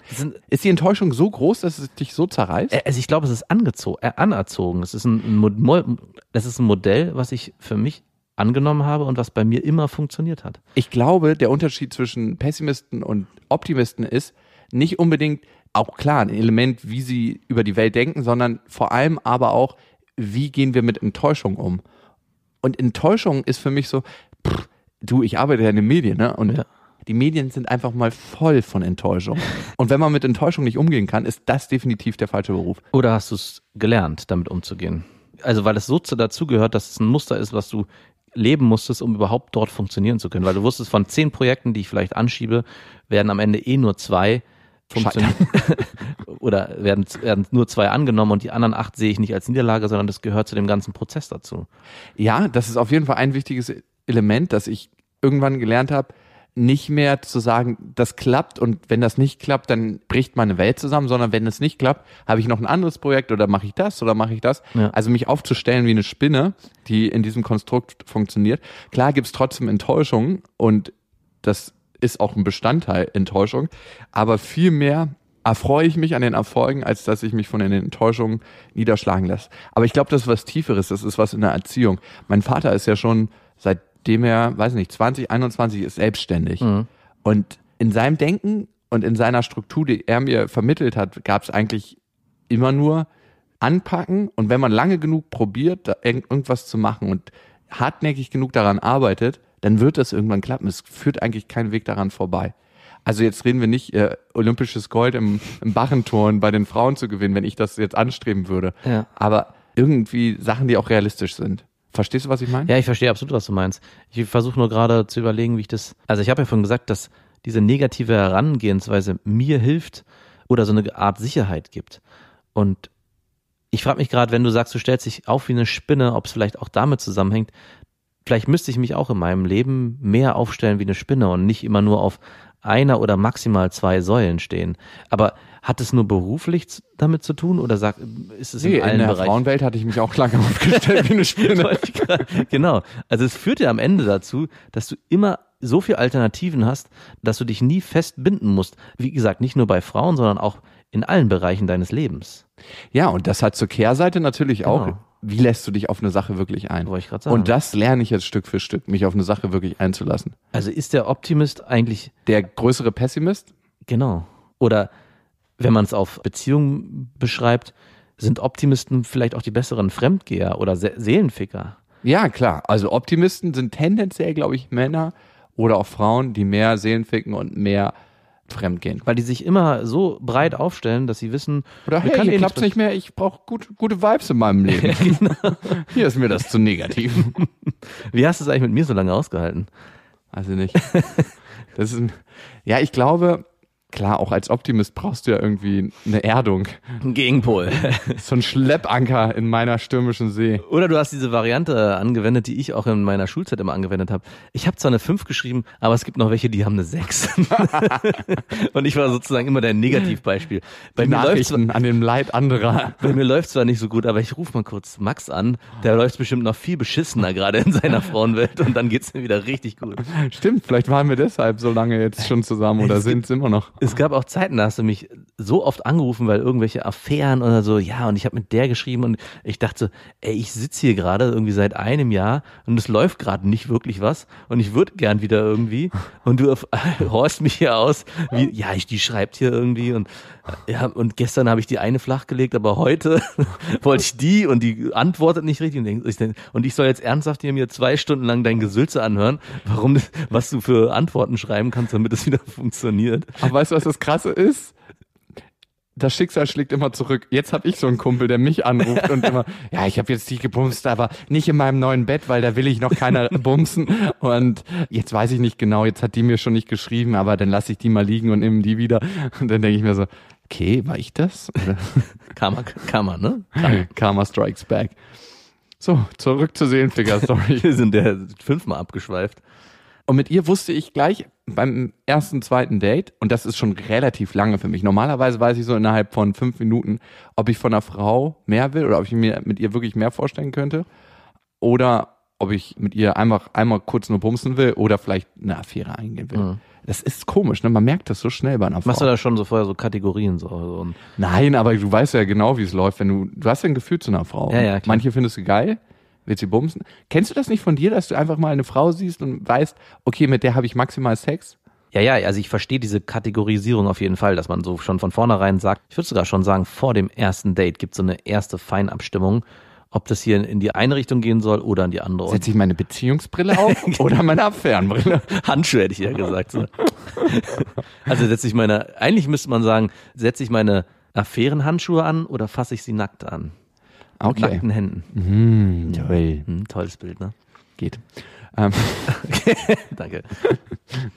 [0.49, 2.85] Ist die Enttäuschung so groß, dass es dich so zerreißt?
[2.85, 4.83] Also ich glaube, es ist angezogen, äh, anerzogen.
[4.83, 5.97] Es ist ein, ein
[6.33, 8.03] das ist ein Modell, was ich für mich
[8.39, 10.59] angenommen habe und was bei mir immer funktioniert hat.
[10.75, 14.33] Ich glaube, der Unterschied zwischen Pessimisten und Optimisten ist
[14.71, 15.43] nicht unbedingt
[15.73, 19.77] auch klar ein Element, wie sie über die Welt denken, sondern vor allem aber auch,
[20.17, 21.81] wie gehen wir mit Enttäuschung um?
[22.61, 24.01] Und Enttäuschung ist für mich so,
[24.47, 24.67] pff,
[25.01, 26.35] du, ich arbeite ja in den Medien, ne?
[26.35, 26.65] Und Ja.
[27.07, 29.37] die Medien sind einfach mal voll von Enttäuschung.
[29.77, 32.81] Und wenn man mit Enttäuschung nicht umgehen kann, ist das definitiv der falsche Beruf.
[32.91, 35.05] Oder hast du es gelernt, damit umzugehen?
[35.41, 37.85] Also weil es so zu- dazugehört, dass es ein Muster ist, was du
[38.33, 40.45] leben musstest, um überhaupt dort funktionieren zu können.
[40.45, 42.63] Weil du wusstest, von zehn Projekten, die ich vielleicht anschiebe,
[43.07, 44.43] werden am Ende eh nur zwei
[44.91, 45.35] funktionieren.
[46.39, 49.87] Oder werden, werden nur zwei angenommen und die anderen acht sehe ich nicht als Niederlage,
[49.87, 51.67] sondern das gehört zu dem ganzen Prozess dazu.
[52.15, 53.73] Ja, das ist auf jeden Fall ein wichtiges
[54.07, 54.89] Element, dass ich
[55.21, 56.13] irgendwann gelernt habe,
[56.55, 60.79] nicht mehr zu sagen, das klappt und wenn das nicht klappt, dann bricht meine Welt
[60.79, 63.73] zusammen, sondern wenn es nicht klappt, habe ich noch ein anderes Projekt oder mache ich
[63.73, 64.61] das oder mache ich das.
[64.73, 64.89] Ja.
[64.89, 66.53] Also mich aufzustellen wie eine Spinne,
[66.87, 68.61] die in diesem Konstrukt funktioniert.
[68.91, 70.91] Klar gibt's trotzdem Enttäuschungen und
[71.41, 73.69] das ist auch ein Bestandteil Enttäuschung,
[74.11, 75.09] aber viel mehr
[75.43, 78.41] erfreue ich mich an den Erfolgen, als dass ich mich von den Enttäuschungen
[78.73, 79.49] niederschlagen lasse.
[79.71, 81.99] Aber ich glaube, das ist was Tieferes, das ist was in der Erziehung.
[82.27, 83.29] Mein Vater ist ja schon,
[83.99, 86.61] seitdem er, weiß nicht, 20, 21 ist selbstständig.
[87.23, 91.49] Und in seinem Denken und in seiner Struktur, die er mir vermittelt hat, gab es
[91.49, 91.97] eigentlich
[92.47, 93.07] immer nur
[93.59, 97.31] anpacken und wenn man lange genug probiert, irgendwas zu machen und
[97.69, 100.67] hartnäckig genug daran arbeitet, dann wird das irgendwann klappen.
[100.67, 102.55] Es führt eigentlich kein Weg daran vorbei.
[103.03, 107.07] Also jetzt reden wir nicht, äh, olympisches Gold im, im Bachenturn bei den Frauen zu
[107.07, 108.73] gewinnen, wenn ich das jetzt anstreben würde.
[108.85, 109.07] Ja.
[109.15, 111.65] Aber irgendwie Sachen, die auch realistisch sind.
[111.99, 112.69] Verstehst du, was ich meine?
[112.69, 113.83] Ja, ich verstehe absolut, was du meinst.
[114.09, 115.97] Ich versuche nur gerade zu überlegen, wie ich das.
[116.07, 117.09] Also ich habe ja vorhin gesagt, dass
[117.43, 120.05] diese negative Herangehensweise mir hilft
[120.47, 122.01] oder so eine Art Sicherheit gibt.
[122.53, 122.89] Und
[123.69, 126.27] ich frage mich gerade, wenn du sagst, du stellst dich auf wie eine Spinne, ob
[126.27, 127.51] es vielleicht auch damit zusammenhängt.
[128.25, 131.65] Vielleicht müsste ich mich auch in meinem Leben mehr aufstellen wie eine Spinne und nicht
[131.65, 132.21] immer nur auf
[132.61, 134.77] einer oder maximal zwei Säulen stehen.
[135.09, 136.67] Aber hat es nur beruflich
[136.97, 137.95] damit zu tun oder sag,
[138.39, 139.25] ist es Nee, in allen in der Bereichen?
[139.29, 141.77] Frauenwelt hatte ich mich auch lange aufgestellt wie eine Spinne.
[142.49, 142.81] Genau.
[143.09, 146.89] Also es führt ja am Ende dazu, dass du immer so viele Alternativen hast,
[147.21, 148.77] dass du dich nie festbinden musst.
[148.97, 150.59] Wie gesagt, nicht nur bei Frauen, sondern auch
[150.91, 152.45] in allen Bereichen deines Lebens.
[152.91, 154.97] Ja, und das hat zur Kehrseite natürlich auch, Genau.
[155.21, 156.87] Wie lässt du dich auf eine Sache wirklich ein?
[156.87, 157.33] Wollte ich gerade sagen.
[157.33, 160.33] Und das lerne ich jetzt Stück für Stück, mich auf eine Sache wirklich einzulassen.
[160.51, 163.53] Also ist der Optimist eigentlich Der größere Pessimist?
[163.85, 164.25] genau?
[164.59, 164.89] Oder
[165.57, 167.73] wenn man es auf Beziehungen beschreibt,
[168.17, 171.77] sind Optimisten vielleicht auch die besseren Fremdgeher oder Se Seelenficker.
[172.03, 172.63] Ja, klar.
[172.67, 175.13] Also Optimisten sind tendenziell, glaube ich, Männer
[175.55, 177.93] oder auch Frauen, die mehr Seelenficken und mehr
[178.53, 179.01] fremdgehen.
[179.05, 182.61] Weil die sich immer so breit aufstellen, dass sie wissen, Oder hey, hier eh klappt's
[182.61, 184.95] nicht mehr, ich brauche gut, gute Vibes in meinem Leben.
[185.93, 187.13] Hier ist mir das zu negativ.
[188.11, 189.67] Wie hast du es eigentlich mit mir so lange ausgehalten?
[190.31, 190.75] Also nicht.
[191.75, 192.11] Das ist ein,
[192.65, 193.45] ja, ich glaube,
[193.91, 196.67] klar, auch als Optimist brauchst du ja irgendwie eine Erdung.
[197.03, 197.69] Ein Gegenpol.
[198.17, 200.59] So ein Schleppanker in meiner stürmischen See.
[200.69, 204.23] Oder du hast diese Variante angewendet, die ich auch in meiner Schulzeit immer angewendet habe.
[204.53, 207.29] Ich habe zwar eine 5 geschrieben, aber es gibt noch welche, die haben eine 6.
[208.73, 210.61] Und ich war sozusagen immer der Negativbeispiel.
[210.95, 212.93] Bei Die mir, läuft an dem Leid anderer.
[213.01, 215.57] bei mir läuft zwar nicht so gut, aber ich rufe mal kurz Max an.
[215.83, 219.45] Der läuft bestimmt noch viel beschissener gerade in seiner Frauenwelt und dann geht's mir wieder
[219.45, 219.95] richtig gut.
[220.31, 223.71] Stimmt, vielleicht waren wir deshalb so lange jetzt schon zusammen oder sind es immer noch.
[223.81, 227.63] Es gab auch Zeiten, da hast du mich so oft angerufen, weil irgendwelche Affären oder
[227.63, 230.81] so, ja, und ich habe mit der geschrieben und ich dachte so, ey, ich sitze
[230.81, 234.73] hier gerade irgendwie seit einem Jahr und es läuft gerade nicht wirklich was und ich
[234.73, 235.91] würde gern wieder irgendwie.
[236.25, 236.55] Und du
[237.09, 240.07] horst mich hier aus, wie, ja, ich, die schreibt hier irgendwie und
[240.67, 243.21] ja, und gestern habe ich die eine flachgelegt, aber heute
[243.81, 245.79] wollte ich die und die antwortet nicht richtig.
[245.79, 249.39] Und, denk, und ich soll jetzt ernsthaft hier mir zwei Stunden lang dein Gesülze anhören,
[249.65, 249.97] warum,
[250.29, 253.25] was du für Antworten schreiben kannst, damit es wieder funktioniert.
[253.41, 254.73] Aber weißt du, was das Krasse ist?
[255.95, 257.27] Das Schicksal schlägt immer zurück.
[257.29, 260.29] Jetzt habe ich so einen Kumpel, der mich anruft und immer, ja, ich habe jetzt
[260.29, 263.87] die gebumst, aber nicht in meinem neuen Bett, weil da will ich noch keiner bumsen.
[264.19, 267.49] Und jetzt weiß ich nicht genau, jetzt hat die mir schon nicht geschrieben, aber dann
[267.49, 269.01] lasse ich die mal liegen und nehme die wieder.
[269.41, 270.05] Und dann denke ich mir so,
[270.45, 271.51] okay, war ich das?
[272.35, 273.43] Karma, Karma, ne?
[273.93, 274.91] Karma strikes back.
[275.79, 277.61] So, zurück zur Seelenficker-Story.
[277.63, 279.41] Wir sind ja fünfmal abgeschweift.
[280.09, 284.33] Und mit ihr wusste ich gleich beim ersten, zweiten Date, und das ist schon relativ
[284.33, 284.81] lange für mich.
[284.81, 286.97] Normalerweise weiß ich so innerhalb von fünf Minuten,
[287.35, 290.09] ob ich von einer Frau mehr will oder ob ich mir mit ihr wirklich mehr
[290.09, 290.83] vorstellen könnte.
[291.59, 295.99] Oder ob ich mit ihr einfach einmal kurz nur bumsen will oder vielleicht eine Affäre
[295.99, 296.39] eingehen will.
[296.39, 296.57] Mhm.
[296.87, 297.69] Das ist komisch, ne?
[297.69, 298.89] Man merkt das so schnell bei einer Frau.
[298.89, 300.47] Machst du da schon so vorher so Kategorien so?
[300.47, 303.69] so Nein, aber du weißt ja genau, wie es läuft, wenn du, du hast ja
[303.69, 304.51] ein Gefühl zu einer Frau.
[304.51, 304.95] Ja, ja, klar.
[304.95, 305.77] Manche findest du geil,
[306.29, 306.83] willst sie bumsen.
[307.09, 309.75] Kennst du das nicht von dir, dass du einfach mal eine Frau siehst und weißt,
[310.05, 311.57] okay, mit der habe ich maximal Sex?
[311.91, 315.11] Ja, ja, also ich verstehe diese Kategorisierung auf jeden Fall, dass man so schon von
[315.11, 318.25] vornherein sagt, ich würde sogar schon sagen, vor dem ersten Date gibt es so eine
[318.25, 319.43] erste Feinabstimmung,
[319.89, 322.29] ob das hier in die eine Richtung gehen soll oder in die andere.
[322.29, 325.23] Setze ich meine Beziehungsbrille auf oder meine Affärenbrille?
[325.43, 326.51] Handschuhe hätte ich ja gesagt.
[326.51, 326.65] So.
[328.05, 332.75] Also setze ich meine, eigentlich müsste man sagen, setze ich meine Affärenhandschuhe an oder fasse
[332.75, 333.51] ich sie nackt an?
[334.19, 334.41] Okay.
[334.41, 335.03] Mit nackten Händen.
[335.13, 336.41] Mhm, toll.
[336.45, 337.33] Hm, tolles Bild, ne?
[337.77, 337.99] Geht.
[338.57, 338.71] Ähm.
[339.95, 340.23] Danke.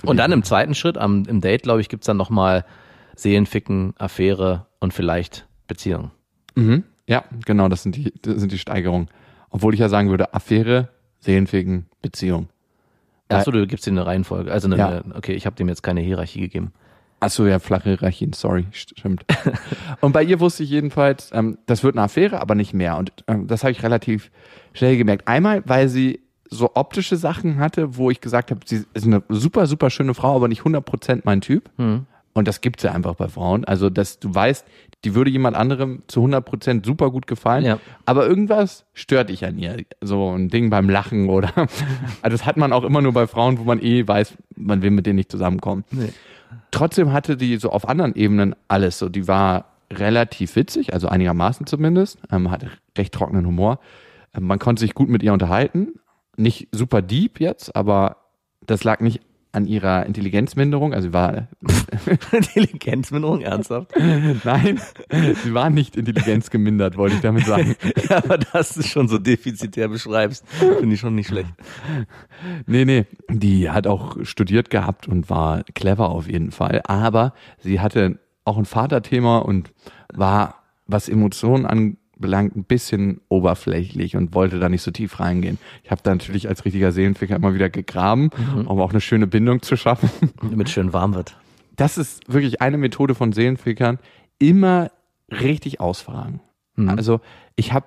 [0.05, 2.65] Und dann im zweiten Schritt, am, im Date, glaube ich, gibt's dann nochmal
[3.17, 6.11] Seelenficken, Affäre und vielleicht Beziehung.
[6.55, 6.85] Mhm.
[7.09, 9.09] Ja, genau, das sind die, das sind die Steigerungen.
[9.51, 10.89] Obwohl ich ja sagen würde, Affäre,
[11.21, 12.49] Seelenficken, Beziehung.
[13.29, 14.53] Achso, du gibst dir eine Reihenfolge.
[14.53, 15.03] Also eine, Ja.
[15.15, 16.73] okay, ich habe dem jetzt keine Hierarchie gegeben.
[17.23, 19.25] Achso, ja, flache Hierarchien, sorry, stimmt.
[20.01, 22.97] und bei ihr wusste ich jedenfalls, ähm, das wird eine Affäre, aber nicht mehr.
[22.97, 24.33] Und ähm, das habe ich relativ
[24.73, 25.29] schnell gemerkt.
[25.29, 26.19] Einmal, weil sie
[26.51, 30.35] so optische Sachen hatte, wo ich gesagt habe, sie ist eine super, super schöne Frau,
[30.35, 31.71] aber nicht 100% mein Typ.
[32.35, 33.65] Und das gibt es ja einfach bei Frauen.
[33.65, 34.65] Also, dass du weißt,
[35.05, 37.79] die würde jemand anderem zu 100% super gut gefallen, Ja.
[38.07, 39.85] aber irgendwas stört dich an ihr.
[40.01, 41.51] So ein Ding beim Lachen oder.
[42.23, 44.91] Also, das hat man auch immer nur bei Frauen, wo man eh weiß, man will
[44.91, 45.85] mit denen nicht zusammenkommen.
[45.91, 46.13] Nee.
[46.71, 49.09] Trotzdem hatte die so auf anderen Ebenen alles so.
[49.09, 53.79] Die war relativ witzig, also einigermaßen zumindest, ähm, hatte recht trockenen Humor.
[54.35, 55.95] Ähm, man konnte sich gut mit ihr unterhalten.
[56.39, 58.17] Nicht super deep jetzt, aber
[58.67, 59.21] das lag nicht
[59.53, 60.95] an ihrer Intelligenzminderung.
[60.95, 61.49] Also sie war,
[62.33, 63.93] Intelligenzminderung, ernsthaft?
[64.45, 64.81] nein,
[65.45, 67.77] sie war nicht intelligenzgemindert, wollte ich damit sagen.
[68.09, 71.51] Ja, aber dass du schon so defizitär beschreibst, finde ich schon nicht schlecht.
[72.67, 76.81] Nee, nee, die hat auch studiert gehabt und war clever auf jeden Fall.
[76.85, 79.73] Aber sie hatte auch ein Vaterthema und
[80.13, 81.67] war, was Emotionen
[82.23, 85.59] anbelangt, ein bisschen oberflächlich und wollte da nicht so tief reingehen.
[85.83, 89.61] Ich habe da natürlich als richtiger Seelenficker immer wieder gegraben, um auch eine schöne Bindung
[89.63, 90.09] zu schaffen.
[90.41, 91.37] Damit es schön warm wird.
[91.77, 93.99] Das ist wirklich eine Methode von Seelenfickern.
[94.39, 94.91] Immer
[95.31, 96.41] richtig ausfragen.
[96.87, 97.21] Also
[97.57, 97.87] ich habe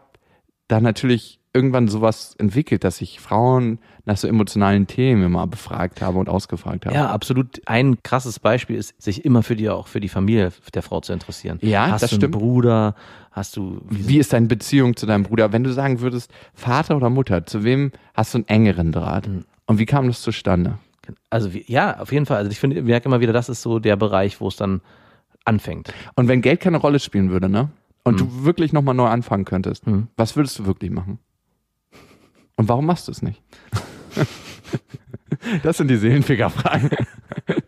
[0.68, 6.20] da natürlich irgendwann sowas entwickelt, dass ich Frauen nach so emotionalen Themen immer befragt habe
[6.20, 6.94] und ausgefragt habe.
[6.94, 7.62] Ja, absolut.
[7.66, 11.14] Ein krasses Beispiel ist, sich immer für die auch für die Familie der Frau zu
[11.14, 11.58] interessieren.
[11.62, 12.36] Ja, hast das du einen stimmt.
[12.36, 12.96] Bruder?
[13.32, 15.52] Hast du Wie ist deine Beziehung zu deinem Bruder?
[15.54, 19.28] Wenn du sagen würdest, Vater oder Mutter, zu wem hast du einen engeren Draht?
[19.66, 20.78] Und wie kam das zustande?
[21.30, 22.38] Also wie, ja, auf jeden Fall.
[22.38, 24.82] Also ich finde, ich merke immer wieder, das ist so der Bereich, wo es dann
[25.46, 25.94] anfängt.
[26.16, 27.70] Und wenn Geld keine Rolle spielen würde, ne?
[28.04, 29.84] Und du wirklich nochmal neu anfangen könntest,
[30.16, 31.18] was würdest du wirklich machen?
[32.56, 33.42] Und warum machst du es nicht?
[35.64, 36.90] Das sind die Seelenficker-Fragen.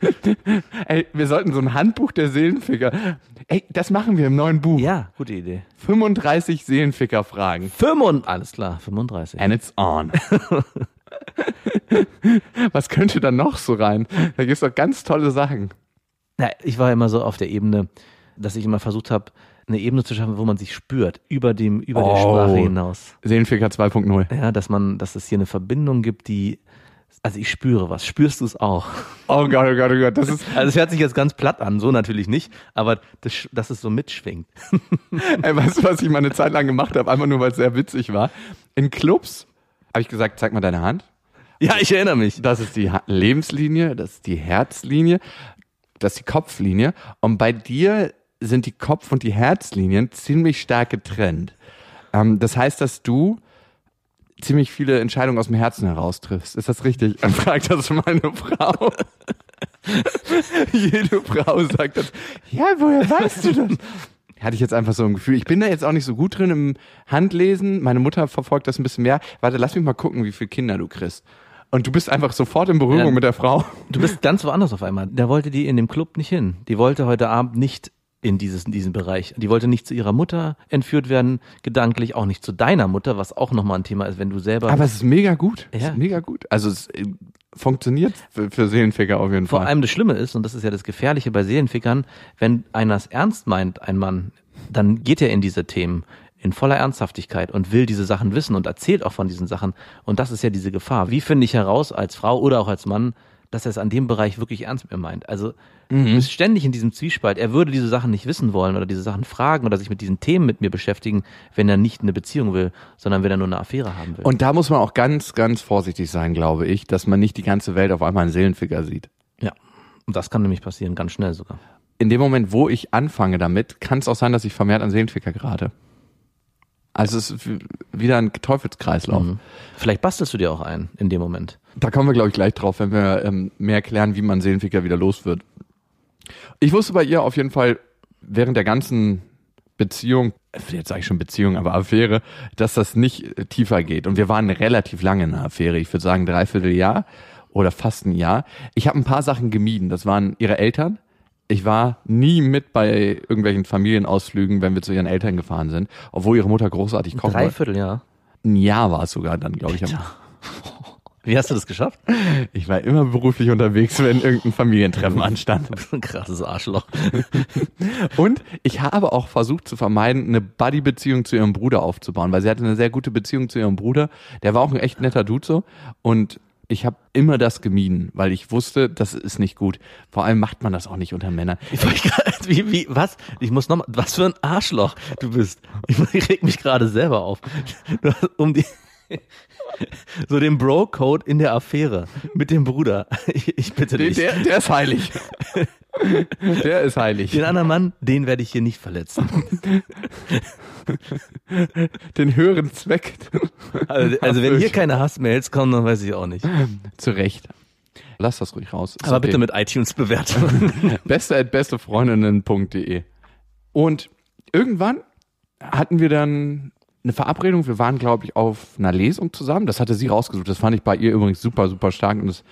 [0.88, 3.20] Ey, wir sollten so ein Handbuch der Seelenficker.
[3.48, 4.80] Ey, das machen wir im neuen Buch.
[4.80, 5.64] Ja, gute Idee.
[5.78, 7.70] 35 Seelenficker-Fragen.
[7.70, 9.40] 35, alles klar, 35.
[9.40, 10.12] And it's on.
[12.72, 14.08] Was könnte da noch so rein?
[14.36, 15.70] Da gibt's doch ganz tolle Sachen.
[16.38, 17.88] Na, ich war immer so auf der Ebene,
[18.36, 19.32] dass ich immer versucht habe,
[19.68, 22.18] eine Ebene zu schaffen, wo man sich spürt, über dem, über der Oh.
[22.18, 23.16] Sprache hinaus.
[23.24, 24.34] Seelenficker 2.0.
[24.36, 26.60] Ja, dass man, dass es hier eine Verbindung gibt, die,
[27.22, 28.06] also ich spüre was.
[28.06, 28.86] Spürst du es auch?
[29.28, 30.18] Oh Gott, oh Gott, oh Gott.
[30.18, 33.50] Das ist, Also es hört sich jetzt ganz platt an, so natürlich nicht, aber das,
[33.52, 34.48] dass es so mitschwingt.
[35.42, 37.12] ey, weißt du, was ich mal eine Zeit lang gemacht habe?
[37.12, 38.32] Einfach nur, weil es sehr witzig war.
[38.76, 39.48] In Clubs
[39.94, 41.04] habe ich gesagt, zeig mal deine Hand.
[41.60, 42.42] Ja, ich erinnere mich.
[42.42, 45.20] Das ist die Lebenslinie, das ist die Herzlinie.
[46.00, 46.94] Das ist die Kopflinie.
[47.20, 51.54] Und bei dir sind die Kopf- und die Herzlinien ziemlich stark getrennt.
[52.14, 53.38] Ähm, das heißt, dass du
[54.42, 56.56] ziemlich viele Entscheidungen aus dem Herzen heraus triffst.
[56.56, 57.18] Ist das richtig?
[57.22, 58.92] Dann fragt das meine Frau.
[60.72, 62.12] Jede Frau sagt das.
[62.52, 63.78] Ja, woher weißt du das?
[64.40, 65.36] Hatte ich jetzt einfach so ein Gefühl.
[65.36, 66.74] Ich bin da jetzt auch nicht so gut drin im
[67.08, 67.82] Handlesen.
[67.82, 69.20] Meine Mutter verfolgt das ein bisschen mehr.
[69.42, 71.24] Warte, lass mich mal gucken, wie viele Kinder du kriegst.
[71.72, 73.12] Und du bist einfach sofort in Berührung Ja.
[73.12, 73.66] mit der Frau.
[73.90, 75.08] Du bist ganz woanders auf einmal.
[75.12, 76.58] Da wollte die in dem Club nicht hin.
[76.68, 79.34] Die wollte heute Abend nicht in, dieses, in diesen Bereich.
[79.38, 83.36] Die wollte nicht zu ihrer Mutter entführt werden, gedanklich, auch nicht zu deiner Mutter, was
[83.36, 84.72] auch nochmal ein Thema ist, wenn du selber.
[84.72, 85.68] Aber es ist mega gut.
[85.72, 85.90] Es Ja.
[85.90, 86.46] ist mega gut.
[86.50, 87.04] Also es äh,
[87.56, 89.68] funktioniert für, für Seelenficker auf jeden vor Fall.
[89.68, 92.06] allem das Schlimme ist, und das ist ja das Gefährliche bei Seelenfickern,
[92.38, 94.32] wenn einer es ernst meint, ein Mann,
[94.72, 96.04] dann geht er in diese Themen
[96.40, 99.74] in voller Ernsthaftigkeit und will diese Sachen wissen und erzählt auch von diesen Sachen.
[100.04, 101.10] Und das ist ja diese Gefahr.
[101.10, 103.14] Wie finde ich heraus als Frau oder auch als Mann,
[103.52, 105.30] dass er es an dem Bereich wirklich ernst mit mir meint?
[105.30, 105.54] Also
[105.90, 107.38] du bist ständig in diesem Zwiespalt.
[107.38, 110.20] Er würde diese Sachen nicht wissen wollen oder diese Sachen fragen oder sich mit diesen
[110.20, 111.24] Themen mit mir beschäftigen,
[111.56, 114.26] wenn er nicht eine Beziehung will, sondern wenn er nur eine Affäre haben will.
[114.26, 117.44] Und da muss man auch ganz, ganz vorsichtig sein, glaube ich, dass man nicht die
[117.44, 119.10] ganze Welt auf einmal einen Seelenficker sieht.
[119.42, 119.54] ja.
[120.06, 121.60] Und das kann nämlich passieren, ganz schnell sogar.
[121.98, 124.92] In dem Moment, wo ich anfange damit, kann es auch sein, dass ich vermehrt an
[124.92, 125.72] Seelenficker gerate.
[126.98, 127.50] Also es ist
[127.92, 129.24] wieder ein Teufelskreislauf.
[129.24, 129.40] Mhm.
[129.78, 131.60] Vielleicht bastelst du dir auch ein in dem Moment.
[131.76, 134.84] Da kommen wir, glaube ich, gleich drauf, wenn wir ähm, mehr erklären, wie man Seelenficker
[134.84, 135.42] wieder los wird.
[136.60, 137.80] Ich wusste bei ihr auf jeden Fall
[138.22, 139.22] während der ganzen
[139.78, 140.34] Beziehung,
[140.72, 142.22] jetzt sage ich schon Beziehung, aber Affäre,
[142.56, 144.08] dass das nicht äh, tiefer geht.
[144.08, 145.78] Und wir waren relativ lange in einer Affäre.
[145.78, 147.06] Ich würde sagen dreiviertel Jahr
[147.52, 148.44] oder fast ein Jahr.
[148.74, 149.90] Ich habe ein paar Sachen gemieden.
[149.90, 150.98] Das waren ihre Eltern.
[151.48, 156.38] Ich war nie mit bei irgendwelchen Familienausflügen, wenn wir zu ihren Eltern gefahren sind, obwohl
[156.38, 157.38] ihre Mutter großartig wollte.
[157.38, 158.02] Dreiviertel, ja.
[158.44, 159.84] Ein Jahr war es sogar dann, glaube ich.
[161.28, 162.00] Wie hast du das geschafft?
[162.54, 165.70] Ich war immer beruflich unterwegs, wenn irgendein Familientreffen anstand.
[165.92, 166.88] Ein krasses Arschloch.
[168.16, 172.50] Und ich habe auch versucht zu vermeiden, eine Buddy-Beziehung zu ihrem Bruder aufzubauen, weil sie
[172.50, 174.10] hatte eine sehr gute Beziehung zu ihrem Bruder.
[174.42, 175.66] Der war auch ein echt netter Dude so.
[176.02, 179.80] Und ich habe immer das gemieden, weil ich wusste, das ist nicht gut.
[180.12, 181.58] Vor allem macht man das auch nicht unter Männern.
[181.72, 183.18] Ich gerade, wie, wie, was?
[183.40, 185.62] Ich muss nochmal, was für ein Arschloch du bist.
[185.88, 187.40] Ich, ich reg mich gerade selber auf.
[188.38, 188.66] Um die,
[190.28, 193.08] so den Bro-Code in der Affäre mit dem Bruder.
[193.28, 194.18] Ich, ich bitte Der, dich.
[194.18, 195.12] der, der ist heilig.
[196.64, 197.32] Der ist heilig.
[197.32, 199.28] Den anderen Mann, den werde ich hier nicht verletzen.
[202.18, 203.14] Den höheren Zweck.
[203.88, 206.46] Also, also wenn hier keine Hassmails kommen, dann weiß ich auch nicht.
[206.98, 207.48] Zu Recht.
[208.20, 208.96] Lass das ruhig raus.
[208.96, 209.28] Ist Aber okay.
[209.28, 211.00] bitte mit iTunes-Bewertungen.
[211.06, 213.04] beste at bestefreundinnen.de.
[213.74, 214.10] Und
[214.52, 215.02] irgendwann
[215.62, 216.72] hatten wir dann
[217.04, 217.68] eine Verabredung.
[217.68, 219.68] Wir waren, glaube ich, auf einer Lesung zusammen.
[219.68, 220.48] Das hatte sie rausgesucht.
[220.48, 222.22] Das fand ich bei ihr übrigens super, super stark.
[222.22, 222.44] Und es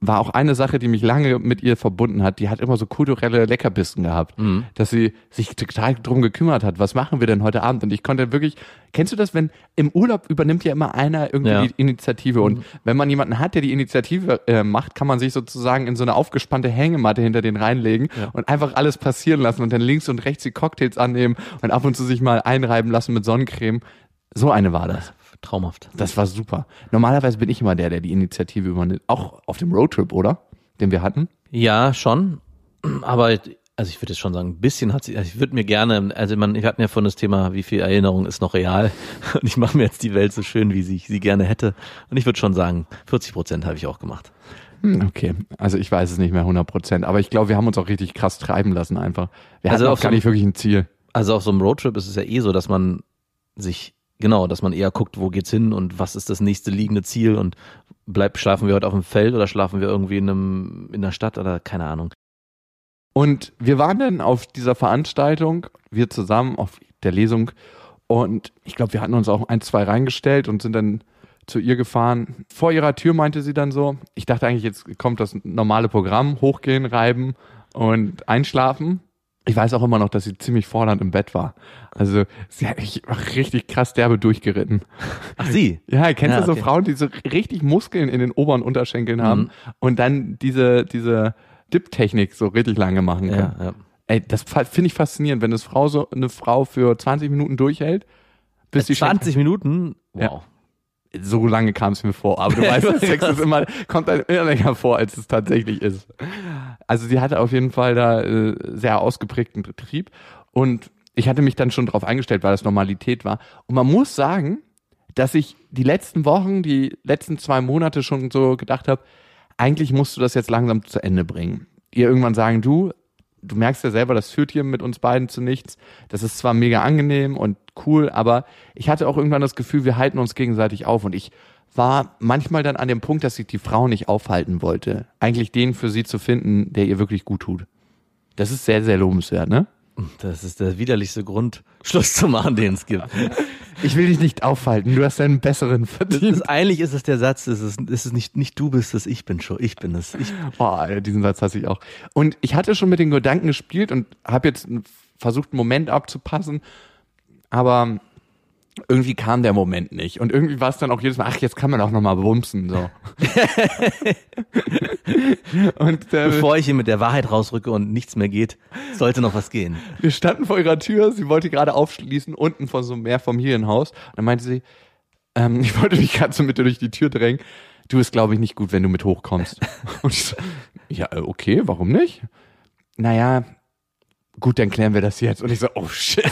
[0.00, 2.38] war auch eine Sache, die mich lange mit ihr verbunden hat.
[2.38, 4.34] Die hat immer so kulturelle Leckerbissen gehabt,
[4.74, 6.78] dass sie sich total drum gekümmert hat.
[6.78, 7.82] Was machen wir denn heute Abend?
[7.82, 8.56] Und ich konnte wirklich,
[8.92, 11.62] kennst du das, wenn im Urlaub übernimmt ja immer einer irgendwie Ja.
[11.66, 15.32] die Initiative und wenn man jemanden hat, der die Initiative äh, macht, kann man sich
[15.32, 19.72] sozusagen in so eine aufgespannte Hängematte hinter den reinlegen und einfach alles passieren lassen und
[19.72, 23.14] dann links und rechts die Cocktails annehmen und ab und zu sich mal einreiben lassen
[23.14, 23.80] mit Sonnencreme.
[24.34, 25.14] So eine war das.
[25.42, 25.88] Traumhaft.
[25.96, 26.66] Das war super.
[26.92, 29.02] Normalerweise bin ich immer der, der die Initiative übernimmt.
[29.06, 30.42] Auch auf dem Roadtrip, oder?
[30.80, 31.28] Den wir hatten.
[31.50, 32.40] Ja, schon.
[33.02, 33.24] Aber
[33.78, 36.10] also ich würde jetzt schon sagen, ein bisschen hat sie, also ich würde mir gerne,
[36.16, 38.90] also man, wir hatten ja von das Thema, wie viel Erinnerung ist noch real.
[39.34, 41.74] Und ich mache mir jetzt die Welt so schön, wie sie sie gerne hätte.
[42.10, 44.32] Und ich würde schon sagen, 40 Prozent habe ich auch gemacht.
[44.82, 45.34] Hm, okay.
[45.58, 47.04] Also ich weiß es nicht mehr 100 Prozent.
[47.04, 49.28] Aber ich glaube, wir haben uns auch richtig krass treiben lassen einfach.
[49.62, 50.86] Wir Also hatten auch gar so- nicht wirklich ein Ziel.
[51.12, 53.00] Also auf so einem Roadtrip ist es ja eh so, dass man
[53.56, 57.02] sich, genau, dass man eher guckt, wo geht's hin und was ist das nächste liegende
[57.02, 57.56] Ziel und
[58.06, 61.12] bleibt, schlafen wir heute auf dem Feld oder schlafen wir irgendwie in einem, in der
[61.12, 62.12] Stadt oder keine Ahnung.
[63.12, 67.50] Und wir waren dann auf dieser Veranstaltung, wir zusammen auf der Lesung.
[68.06, 71.02] Und ich glaube, wir hatten uns auch ein, zwei reingestellt und sind dann
[71.46, 72.44] zu ihr gefahren.
[72.52, 76.40] Vor ihrer Tür meinte sie dann so, ich dachte eigentlich, jetzt kommt das normale Programm,
[76.40, 77.34] hochgehen, reiben
[77.72, 79.00] und einschlafen.
[79.48, 81.54] Ich weiß auch immer noch, dass sie ziemlich fordernd im Bett war.
[81.92, 83.02] Also sie hat mich
[83.36, 84.82] richtig krass derbe durchgeritten.
[85.36, 85.80] Ach sie?
[85.88, 86.62] Ja, kennst Ja, du so okay.
[86.62, 91.34] Frauen, die so richtig Muskeln in den oberen Unterschenkeln haben und dann diese, diese
[91.72, 93.52] Dip-Technik so richtig lange machen können.
[93.58, 93.74] Ja, ja.
[94.08, 98.04] Ey, das finde ich faszinierend, wenn das Frau so eine Frau für 20 Minuten durchhält,
[98.70, 99.96] bis die 20 Minuten?
[100.14, 100.42] Ja.
[101.22, 102.40] So lange kam es mir vor.
[102.40, 105.82] Aber du weißt, weiß, Sex ist immer, kommt einem immer länger vor, als es tatsächlich
[105.82, 106.08] ist.
[106.86, 110.10] Also sie hatte auf jeden Fall da äh, sehr ausgeprägten Betrieb
[110.52, 113.38] und ich hatte mich dann schon darauf eingestellt, weil das Normalität war.
[113.66, 114.58] Und man muss sagen,
[115.14, 119.02] dass ich die letzten Wochen, die letzten zwei Monate schon so gedacht habe,
[119.56, 121.66] eigentlich musst du das jetzt langsam zu Ende bringen.
[121.92, 122.92] ihr irgendwann sagen, du,
[123.46, 125.78] du merkst ja selber, das führt hier mit uns beiden zu nichts.
[126.08, 127.56] Das ist zwar mega angenehm und
[127.86, 131.30] cool, aber ich hatte auch irgendwann das Gefühl, wir halten uns gegenseitig auf und ich
[131.74, 135.06] war manchmal dann an dem Punkt, dass ich die Frau nicht aufhalten wollte.
[135.20, 137.66] Eigentlich den für sie zu finden, der ihr wirklich gut tut.
[138.34, 139.66] Das ist sehr, sehr lobenswert, ne?
[140.18, 143.04] Das ist der widerlichste Grund, Schluss zu machen, den es gibt.
[143.82, 146.22] Ich will dich nicht aufhalten, du hast einen besseren verdient.
[146.22, 149.06] ist, eigentlich ist es der Satz, es ist, es ist nicht, nicht du bist es,
[149.06, 150.14] ich bin schon, ich bin es.
[150.14, 151.80] Ich, Boah, diesen Satz hasse ich auch.
[152.14, 154.68] Und ich hatte schon mit den Gedanken gespielt und habe jetzt
[155.18, 156.60] versucht, einen Moment abzupassen,
[157.48, 158.00] aber
[158.88, 160.20] irgendwie kam der Moment nicht.
[160.20, 162.68] Und irgendwie war es dann auch jedes Mal, ach, jetzt kann man auch nochmal bumsen.
[162.68, 162.76] So.
[165.78, 168.58] und äh, bevor ich hier mit der Wahrheit rausrücke und nichts mehr geht,
[168.94, 169.76] sollte noch was gehen.
[170.00, 173.92] wir standen vor ihrer Tür, sie wollte gerade aufschließen, unten vor so einem Mehrfamilienhaus.
[173.92, 174.62] Und dann meinte sie,
[175.34, 177.40] ähm, ich wollte mich gerade so mit dir durch die Tür drängen.
[177.88, 179.60] Du ist, glaube ich, nicht gut, wenn du mit hochkommst.
[180.02, 180.36] Und ich so,
[180.88, 182.22] ja, äh, okay, warum nicht?
[182.96, 183.44] Naja,
[184.40, 185.40] gut, dann klären wir das jetzt.
[185.40, 186.30] Und ich so, oh shit.